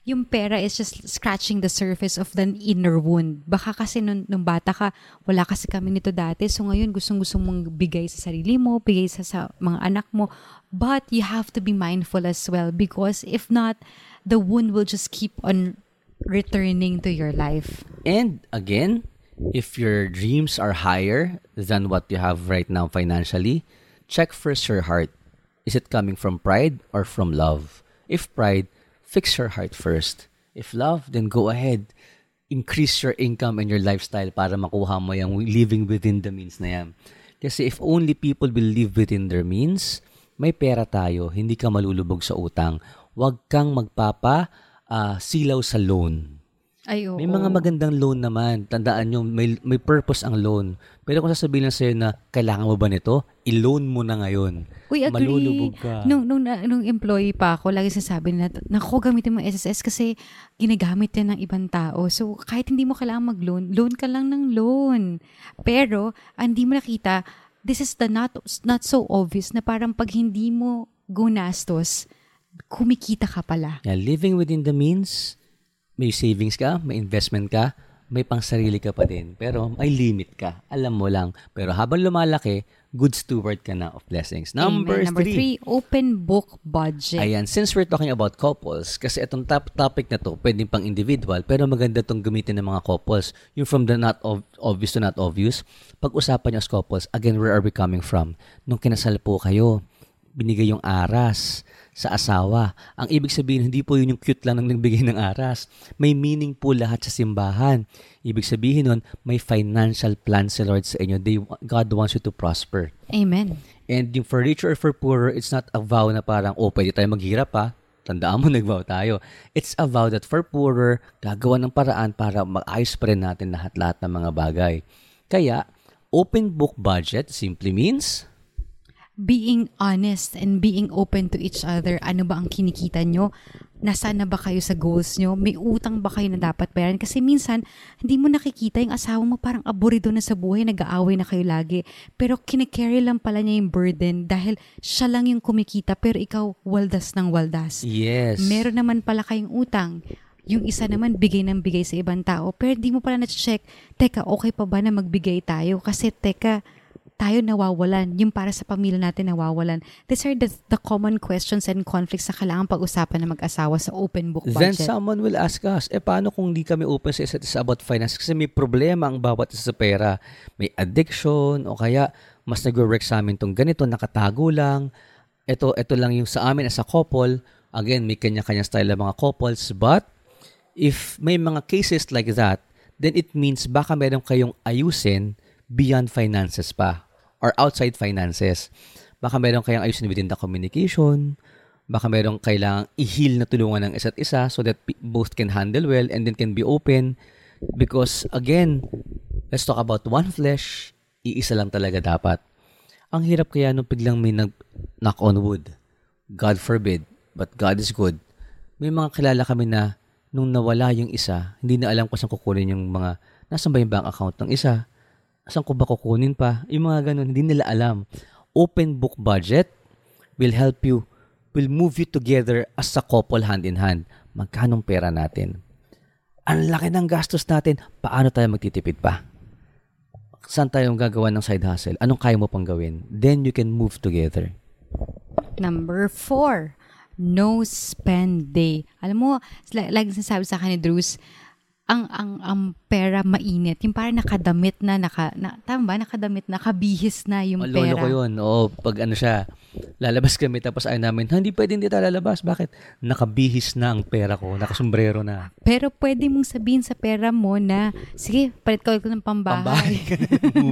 [0.10, 3.46] yung pera is just scratching the surface of the inner wound.
[3.46, 4.90] Baka kasi nung, nung bata ka,
[5.30, 6.50] wala kasi kami nito dati.
[6.50, 10.34] So ngayon, gustong-gusto mong bigay sa sarili mo, bigay sa, sa mga anak mo.
[10.74, 13.78] But you have to be mindful as well because if not,
[14.26, 15.78] the wound will just keep on
[16.26, 17.86] returning to your life.
[18.02, 19.06] And again,
[19.54, 23.64] if your dreams are higher than what you have right now financially,
[24.10, 25.14] check first your heart.
[25.70, 27.86] Is it coming from pride or from love?
[28.10, 28.68] If pride,
[29.10, 30.30] fix your heart first.
[30.54, 31.98] If love, then go ahead.
[32.54, 36.70] Increase your income and your lifestyle para makuha mo yung living within the means na
[36.70, 36.88] yan.
[37.42, 40.06] Kasi if only people will live within their means,
[40.38, 42.78] may pera tayo, hindi ka malulubog sa utang.
[43.18, 44.50] Huwag kang magpapa
[44.86, 46.39] ah, silaw sa loan.
[46.90, 47.22] Ay, oo.
[47.22, 48.66] May mga magandang loan naman.
[48.66, 50.74] Tandaan nyo, may, may purpose ang loan.
[51.06, 54.66] Pero kung sasabihin lang sa'yo na kailangan mo ba nito, i-loan mo na ngayon.
[54.90, 55.30] Uy, agree.
[55.30, 56.02] Malulubog ka.
[56.10, 60.18] Nung, nung, nung employee pa ako, lagi sinasabi nila, naku, gamitin mo SSS kasi
[60.58, 62.10] ginagamit yan ng ibang tao.
[62.10, 65.22] So, kahit hindi mo kailangan mag-loan, loan ka lang ng loan.
[65.62, 67.22] Pero, ang hindi mo nakita,
[67.62, 68.34] this is the not,
[68.66, 72.10] not so obvious na parang pag hindi mo gunastos,
[72.66, 73.78] kumikita ka pala.
[73.86, 75.39] Yeah, living within the means,
[76.00, 77.76] may savings ka, may investment ka,
[78.08, 79.36] may pangsarili ka pa din.
[79.36, 80.64] Pero may limit ka.
[80.72, 81.36] Alam mo lang.
[81.52, 82.64] Pero habang lumalaki,
[82.96, 84.58] good steward ka na of blessings.
[84.58, 85.14] Number, Amen.
[85.14, 85.36] Number three.
[85.36, 87.22] three, open book budget.
[87.22, 91.44] Ayan, since we're talking about couples, kasi itong top topic na to, pwedeng pang individual,
[91.46, 93.36] pero maganda itong gamitin ng mga couples.
[93.54, 95.62] Yung from the not ob- obvious to not obvious.
[96.02, 98.34] Pag-usapan niyo as couples, again, where are we coming from?
[98.66, 99.86] Nung kinasal po kayo,
[100.34, 101.62] binigay yung aras
[102.00, 102.72] sa asawa.
[102.96, 105.68] Ang ibig sabihin, hindi po yun yung cute lang nang nagbigay ng aras.
[106.00, 107.84] May meaning po lahat sa simbahan.
[108.24, 111.20] Ibig sabihin nun, may financial plan si Lord sa inyo.
[111.20, 112.96] They, God wants you to prosper.
[113.12, 113.60] Amen.
[113.92, 116.96] And yung for richer or for poorer, it's not a vow na parang, oh, pwede
[116.96, 117.76] tayo maghirap ha.
[118.08, 119.20] Tandaan mo, nag-vow tayo.
[119.52, 124.00] It's a vow that for poorer, gagawa ng paraan para maayos pa rin natin lahat-lahat
[124.00, 124.76] ng mga bagay.
[125.28, 125.68] Kaya,
[126.16, 128.29] open book budget simply means,
[129.20, 132.00] being honest and being open to each other.
[132.00, 133.36] Ano ba ang kinikita nyo?
[133.80, 135.34] nasaan na ba kayo sa goals nyo?
[135.40, 137.00] May utang ba kayo na dapat bayaran?
[137.00, 137.64] Kasi minsan,
[138.04, 141.88] hindi mo nakikita yung asawa mo parang aburido na sa buhay, nag-aaway na kayo lagi.
[142.20, 147.16] Pero kinakarry lang pala niya yung burden dahil siya lang yung kumikita pero ikaw waldas
[147.16, 147.82] ng waldas.
[147.88, 148.44] Yes.
[148.44, 150.04] Meron naman pala kayong utang.
[150.50, 152.52] Yung isa naman bigay ng bigay sa ibang tao.
[152.52, 153.64] Pero di mo pala na-check,
[153.96, 155.78] teka, okay pa ba na magbigay tayo?
[155.80, 156.66] Kasi teka,
[157.20, 158.16] tayo nawawalan.
[158.16, 159.84] Yung para sa pamilya natin nawawalan.
[160.08, 164.32] These are the, the common questions and conflicts na kailangan pag-usapan ng mag-asawa sa open
[164.32, 164.88] book Then budget.
[164.88, 168.16] someone will ask us, eh paano kung di kami open sa isa't isa about finance?
[168.16, 170.16] Kasi may problema ang bawat isa sa pera.
[170.56, 172.16] May addiction o kaya
[172.48, 174.88] mas nag-work sa amin tong ganito, nakatago lang.
[175.44, 177.44] Ito, ito lang yung sa amin as a couple.
[177.76, 179.76] Again, may kanya-kanya style ng mga couples.
[179.76, 180.08] But
[180.72, 182.64] if may mga cases like that,
[182.96, 185.36] then it means baka meron kayong ayusin
[185.68, 187.09] beyond finances pa
[187.40, 188.72] or outside finances.
[189.20, 191.36] Baka meron kayong ayusin within the communication,
[191.90, 196.08] baka meron kailangang i-heal na tulungan ng isa't isa so that both can handle well
[196.14, 197.20] and then can be open.
[197.76, 198.86] Because again,
[199.52, 202.40] let's talk about one flesh, iisa lang talaga dapat.
[203.10, 204.54] Ang hirap kaya nung biglang may nag
[205.02, 205.74] knock on wood.
[206.30, 208.22] God forbid, but God is good.
[208.78, 209.98] May mga kilala kami na
[210.30, 213.18] nung nawala yung isa, hindi na alam kung saan kukunin yung mga,
[213.50, 214.86] nasan ba yung bank account ng isa?
[215.50, 216.64] Saan ko ba kukunin pa?
[216.70, 218.06] Yung mga ganun, hindi nila alam.
[218.54, 219.74] Open book budget
[220.38, 221.04] will help you,
[221.58, 224.06] will move you together as a couple hand in hand.
[224.38, 225.66] Magkanong pera natin?
[226.46, 229.26] Ang laki ng gastos natin, paano tayo magtitipid pa?
[230.50, 231.98] Saan tayo gagawa ng side hustle?
[232.02, 233.06] Anong kaya mo pang gawin?
[233.10, 234.54] Then you can move together.
[235.62, 236.74] Number four,
[237.18, 238.88] no spend day.
[239.04, 239.30] Alam mo,
[239.76, 241.22] la- lagi sinasabi sa akin ni Drews,
[241.90, 243.82] ang ang ang pera mainit.
[243.82, 245.94] Yung parang nakadamit na, naka, na, tama ba?
[245.98, 247.98] Nakadamit na, nakabihis na yung Lolo pera.
[247.98, 248.32] ko yun.
[248.38, 249.50] Oo, pag ano siya,
[249.98, 252.46] lalabas kami tapos ayaw namin, "Ha, hindi pwede hindi tayo lalabas.
[252.46, 253.02] Bakit?
[253.02, 254.54] Nakabihis na ang pera ko.
[254.54, 255.50] Nakasombrero na.
[255.66, 259.98] Pero pwede mong sabihin sa pera mo na, sige, palit ko ng pambahay.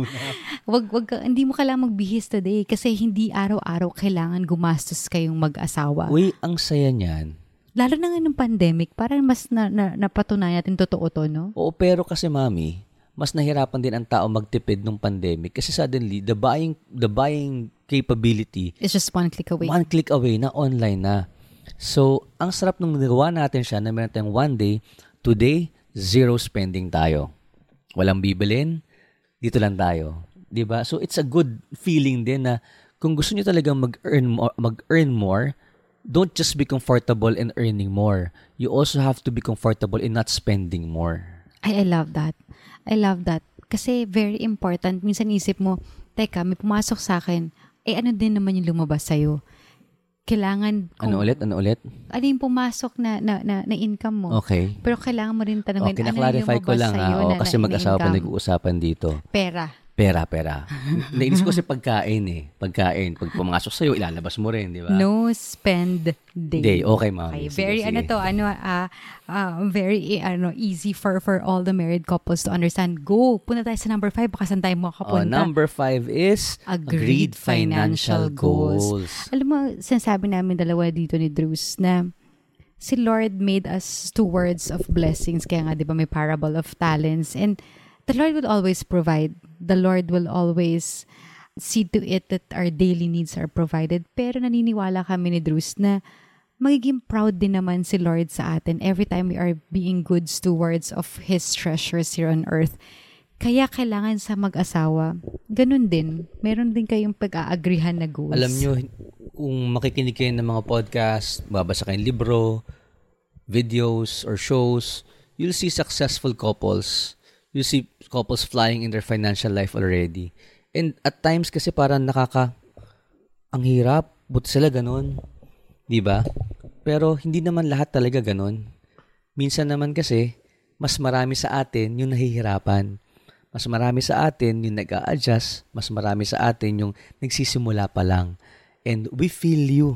[0.69, 6.13] wag, wag, ka- hindi mo kailangan magbihis today kasi hindi araw-araw kailangan gumastos kayong mag-asawa.
[6.13, 7.46] Uy, ang saya niyan.
[7.77, 11.53] Lalo na nga nung pandemic, parang mas na, na, napatunayan natin totoo to, no?
[11.53, 12.81] Oo, pero kasi mami,
[13.13, 18.73] mas nahirapan din ang tao magtipid nung pandemic kasi suddenly the buying the buying capability
[18.81, 19.69] It's just one click away.
[19.69, 21.15] one click away na online na.
[21.77, 24.81] So, ang sarap nung nagawa natin siya na meron tayong one day,
[25.21, 27.29] today, zero spending tayo.
[27.93, 28.81] Walang bibilin,
[29.37, 30.25] dito lang tayo.
[30.49, 30.81] 'Di ba?
[30.81, 32.57] So, it's a good feeling din na
[32.97, 35.53] kung gusto niyo talagang mag-earn more, mag-earn more,
[36.07, 38.31] don't just be comfortable in earning more.
[38.55, 41.27] You also have to be comfortable in not spending more.
[41.61, 42.33] I, I love that.
[42.87, 43.43] I love that.
[43.67, 45.03] Kasi very important.
[45.03, 45.83] Minsan isip mo,
[46.15, 47.51] teka, may pumasok sa akin.
[47.83, 49.43] Eh, ano din naman yung lumabas sa'yo?
[50.27, 51.39] Kailangan, Ano ulit?
[51.39, 51.79] Ano ulit?
[52.11, 54.29] ano yung pumasok na, na, na, na income mo?
[54.43, 54.75] Okay.
[54.83, 57.23] Pero kailangan mo rin tanongin, ano yung kinaklarify ko lumabas lang sa'yo ha.
[57.23, 59.07] Oh, na, kasi mag-asawa pa nag-uusapan dito.
[59.31, 59.71] Pera.
[59.97, 60.69] Pera, pera.
[61.17, 62.53] Nainis ko si pagkain eh.
[62.61, 63.17] Pagkain.
[63.17, 64.93] Pag pumasok sa'yo, ilalabas mo rin, di ba?
[64.93, 66.61] No spend day.
[66.61, 66.79] Day.
[66.85, 67.33] Okay, ma'am.
[67.33, 67.89] Okay, Sige, very sige.
[67.89, 68.93] ano to, ano ah
[69.25, 73.01] ah, very ano easy for for all the married couples to understand.
[73.01, 75.25] Go, punta tayo sa number five, baka saan tayo Oh, makapunta.
[75.25, 79.09] number five is Agreed financial goals.
[79.33, 82.05] Alam mo, sinasabi namin dalawa dito ni Drews na
[82.77, 85.49] si Lord made us stewards of blessings.
[85.49, 87.33] Kaya nga, di ba, may parable of talents.
[87.33, 87.57] And
[88.07, 89.35] the Lord will always provide.
[89.59, 91.05] The Lord will always
[91.59, 94.07] see to it that our daily needs are provided.
[94.15, 95.99] Pero naniniwala kami ni Drews na
[96.57, 100.89] magiging proud din naman si Lord sa atin every time we are being good stewards
[100.89, 102.79] of His treasures here on earth.
[103.37, 105.13] Kaya kailangan sa mag-asawa,
[105.45, 106.25] ganun din.
[106.41, 108.33] Meron din kayong pag-aagrihan na goals.
[108.33, 108.71] Alam nyo,
[109.37, 112.65] kung makikinig kayo ng mga podcast, babasa kayong libro,
[113.45, 115.05] videos, or shows,
[115.37, 117.16] you'll see successful couples.
[117.57, 120.29] You'll see couples flying in their financial life already.
[120.77, 122.53] And at times kasi parang nakaka...
[123.49, 124.13] Ang hirap.
[124.29, 125.17] Buti sila ganun.
[125.89, 126.21] Di ba?
[126.85, 128.69] Pero hindi naman lahat talaga ganun.
[129.33, 130.37] Minsan naman kasi,
[130.77, 133.01] mas marami sa atin yung nahihirapan.
[133.49, 138.37] Mas marami sa atin yung nag adjust Mas marami sa atin yung nagsisimula pa lang.
[138.85, 139.89] And we feel you.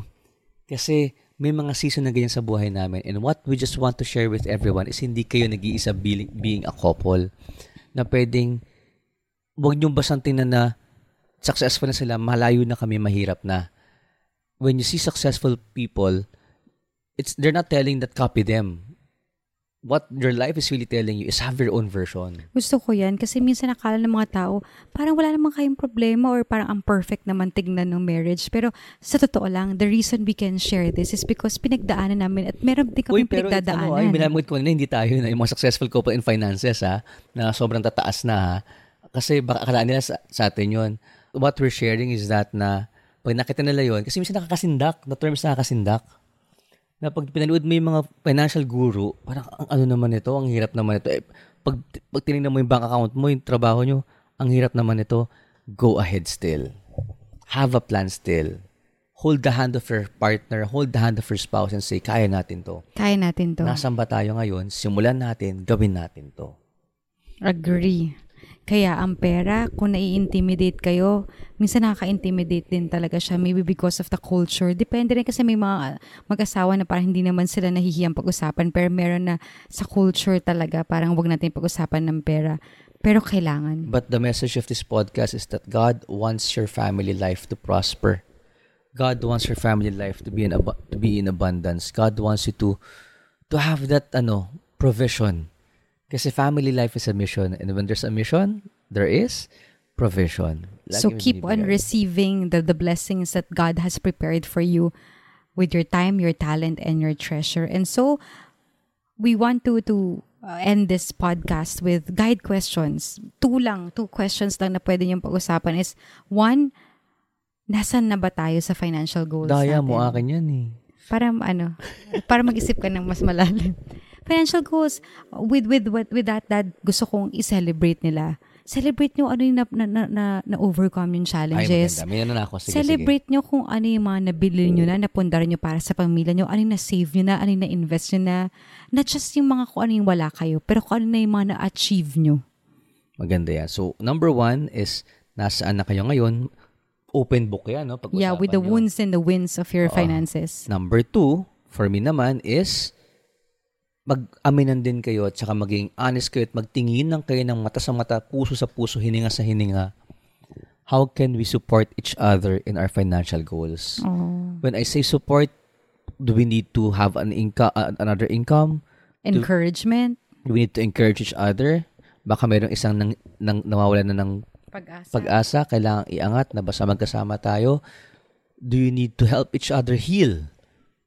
[0.66, 3.02] Kasi may mga season na ganyan sa buhay namin.
[3.02, 6.74] And what we just want to share with everyone is hindi kayo nag-iisa being, a
[6.76, 7.34] couple
[7.98, 8.62] na pwedeng
[9.58, 10.78] huwag niyong basang tingnan na
[11.42, 13.74] successful na sila, malayo na kami, mahirap na.
[14.62, 16.30] When you see successful people,
[17.18, 18.91] it's they're not telling that copy them.
[19.82, 22.45] What your life is really telling you is have your own version.
[22.53, 24.61] Gusto ko yan kasi minsan nakala ng mga tao,
[24.93, 28.45] parang wala namang kayong problema or parang ang perfect naman tignan ng marriage.
[28.53, 28.69] Pero
[29.01, 32.93] sa totoo lang, the reason we can share this is because pinagdaanan namin at meron
[32.93, 33.89] din kami Uy, pero pinagdadaanan.
[33.89, 37.01] ano, ay, minamit ko na hindi tayo na yung mga successful couple in finances ha,
[37.34, 38.55] na sobrang tataas na ha.
[39.11, 40.91] Kasi baka akalaan nila sa, sa atin yun.
[41.34, 42.86] What we're sharing is that na
[43.25, 46.05] pag nakita nila yun, kasi minsan nakakasindak, na terms nakakasindak
[47.02, 50.78] na pag pinanood mo yung mga financial guru, parang ang ano naman ito, ang hirap
[50.78, 51.10] naman ito.
[51.10, 51.26] Eh,
[51.66, 51.82] pag,
[52.14, 54.06] pag tinignan mo yung bank account mo, yung trabaho nyo,
[54.38, 55.26] ang hirap naman ito.
[55.66, 56.70] Go ahead still.
[57.58, 58.62] Have a plan still.
[59.22, 62.26] Hold the hand of your partner, hold the hand of your spouse and say, kaya
[62.26, 62.82] natin to.
[62.97, 63.66] Kaya natin to.
[63.66, 64.70] Nasaan ba tayo ngayon?
[64.74, 66.54] Simulan natin, gawin natin to.
[67.41, 68.14] Agree.
[68.62, 71.28] Kaya ang pera, kung nai-intimidate kayo,
[71.59, 73.36] minsan nakaka-intimidate din talaga siya.
[73.36, 74.72] Maybe because of the culture.
[74.72, 75.99] Depende rin kasi may mga
[76.30, 78.72] mag-asawa na parang hindi naman sila nahihiyang pag-usapan.
[78.72, 79.36] Pero meron na
[79.68, 82.62] sa culture talaga, parang wag natin pag-usapan ng pera.
[83.01, 83.89] Pero kailangan.
[83.89, 88.22] But the message of this podcast is that God wants your family life to prosper.
[88.95, 91.89] God wants your family life to be in abu- to be in abundance.
[91.91, 92.76] God wants you to
[93.51, 95.51] to have that ano provision.
[96.12, 99.47] Kasi family life is a mission and when there's a mission, there is
[99.95, 100.68] provision.
[100.91, 104.91] Lagi So keep on receiving the, the blessings that God has prepared for you
[105.55, 107.64] with your time, your talent, and your treasure.
[107.64, 108.20] And so
[109.16, 113.16] we want to to uh, end this podcast with guide questions.
[113.39, 115.95] Two lang, two questions lang na pwede niyong pag-usapan is
[116.28, 116.76] one,
[117.72, 119.88] nasan na ba tayo sa financial goals Daya natin?
[119.88, 120.68] mo akin yan eh.
[121.07, 121.80] Para ano,
[122.30, 123.78] para mag-isip ka ng mas malalim.
[124.32, 128.39] Financial goals, with with with, with that, that gusto kong i-celebrate nila.
[128.63, 131.99] Celebrate nyo ano yung na, na, na, na, na overcome yung Ay, challenges.
[131.99, 132.07] maganda.
[132.07, 132.55] May ano na ako.
[132.61, 136.32] Sige, Celebrate nyo kung ano yung mga nabili nyo na, napundar nyo para sa pamilya
[136.32, 138.38] nyo, ano yung na-save nyo na, ano yung na-invest nyo na.
[138.88, 141.45] Not just yung mga kung ano yung wala kayo, pero kung ano na yung mga
[141.57, 142.36] na-achieve nyo.
[142.39, 143.19] sige.
[143.19, 143.67] Maganda yan.
[143.67, 145.03] So, number one is,
[145.36, 146.47] nasaan na kayo ngayon?
[147.11, 147.99] Open book yan, no?
[147.99, 148.71] Pag-usapan Yeah, with the nyo.
[148.71, 149.93] wounds and the wins of your Oo.
[149.93, 150.69] finances.
[150.71, 152.95] Number two, for me naman is
[154.06, 157.93] mag-aminan din kayo at saka maging honest kayo at magtingin ng kayo ng mata sa
[157.93, 159.93] mata, puso sa puso, hininga sa hininga.
[160.89, 164.02] How can we support each other in our financial goals?
[164.04, 164.58] Oh.
[164.60, 165.47] When I say support,
[166.20, 168.84] do we need to have an income, another income?
[169.24, 170.18] Encouragement.
[170.43, 171.86] Do we need to encourage each other?
[172.26, 175.12] Baka mayroong isang nang, nang, nawawala na ng Pag-asa.
[175.14, 177.86] pag-asa, kailangang iangat na basta magkasama tayo.
[178.58, 180.52] Do you need to help each other heal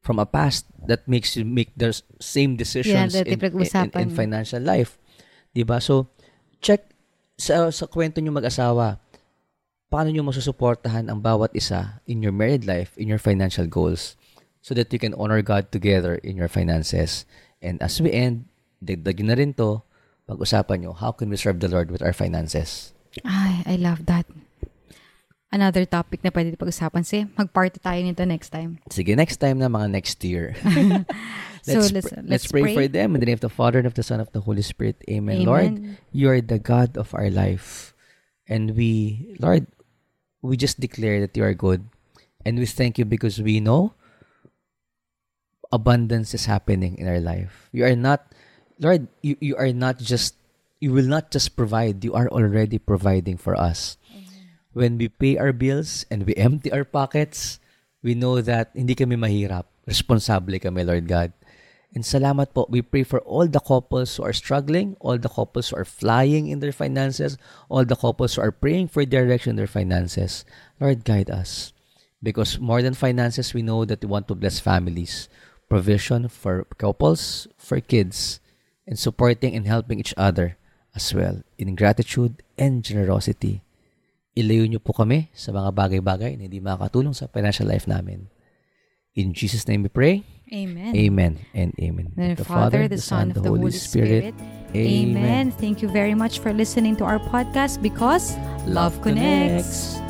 [0.04, 4.60] from a past that makes you make the same decisions Yeah, in, in, in financial
[4.60, 5.00] life?
[5.56, 5.80] 'Di ba?
[5.80, 6.12] So,
[6.60, 6.92] check
[7.40, 9.00] sa, sa kwento nyo mag-asawa,
[9.88, 14.18] paano nyo masusuportahan ang bawat isa in your married life, in your financial goals,
[14.60, 17.24] so that you can honor God together in your finances.
[17.64, 18.50] And as we end,
[18.84, 19.86] dagdag nyo na rin to,
[20.28, 22.92] pag-usapan nyo, how can we serve the Lord with our finances?
[23.22, 24.26] Ay, I love that.
[25.54, 27.06] Another topic na pwede pag-usapan.
[27.06, 28.82] Say, mag-party tayo nito next time.
[28.90, 30.50] Sige, next time na mga next year.
[31.64, 32.74] So, let's, let's- pr- let's pray, pray.
[32.76, 34.44] for them in the name of the Father and of the Son and of the
[34.44, 35.00] Holy Spirit.
[35.08, 35.40] Amen.
[35.40, 35.48] Amen.
[35.48, 35.72] Lord,
[36.12, 37.96] you are the God of our life.
[38.44, 39.64] And we, Lord,
[40.44, 41.88] we just declare that you are good.
[42.44, 43.96] And we thank you because we know
[45.72, 47.72] abundance is happening in our life.
[47.72, 48.28] You are not,
[48.78, 50.36] Lord, you, you are not just,
[50.80, 53.96] you will not just provide, you are already providing for us.
[54.74, 57.62] When we pay our bills and we empty our pockets,
[58.02, 59.70] we know that hindi kami mahirap.
[59.86, 61.30] Responsable kami, Lord God.
[61.94, 62.66] And salamat po.
[62.66, 66.50] We pray for all the couples who are struggling, all the couples who are flying
[66.50, 67.38] in their finances,
[67.70, 70.42] all the couples who are praying for direction in their finances.
[70.82, 71.70] Lord, guide us.
[72.18, 75.30] Because more than finances, we know that we want to bless families.
[75.70, 78.40] Provision for couples, for kids,
[78.90, 80.58] and supporting and helping each other
[80.98, 83.62] as well in gratitude and generosity.
[84.34, 88.26] Ilayo niyo po kami sa mga bagay-bagay na hindi makakatulong sa financial life namin.
[89.14, 90.26] In Jesus' name we pray.
[90.50, 90.90] Amen.
[90.90, 92.10] Amen and amen.
[92.18, 94.34] The, Father, the Son, of the Holy Spirit.
[94.74, 95.54] Amen.
[95.54, 98.34] Thank you very much for listening to our podcast because
[98.66, 100.02] love connects.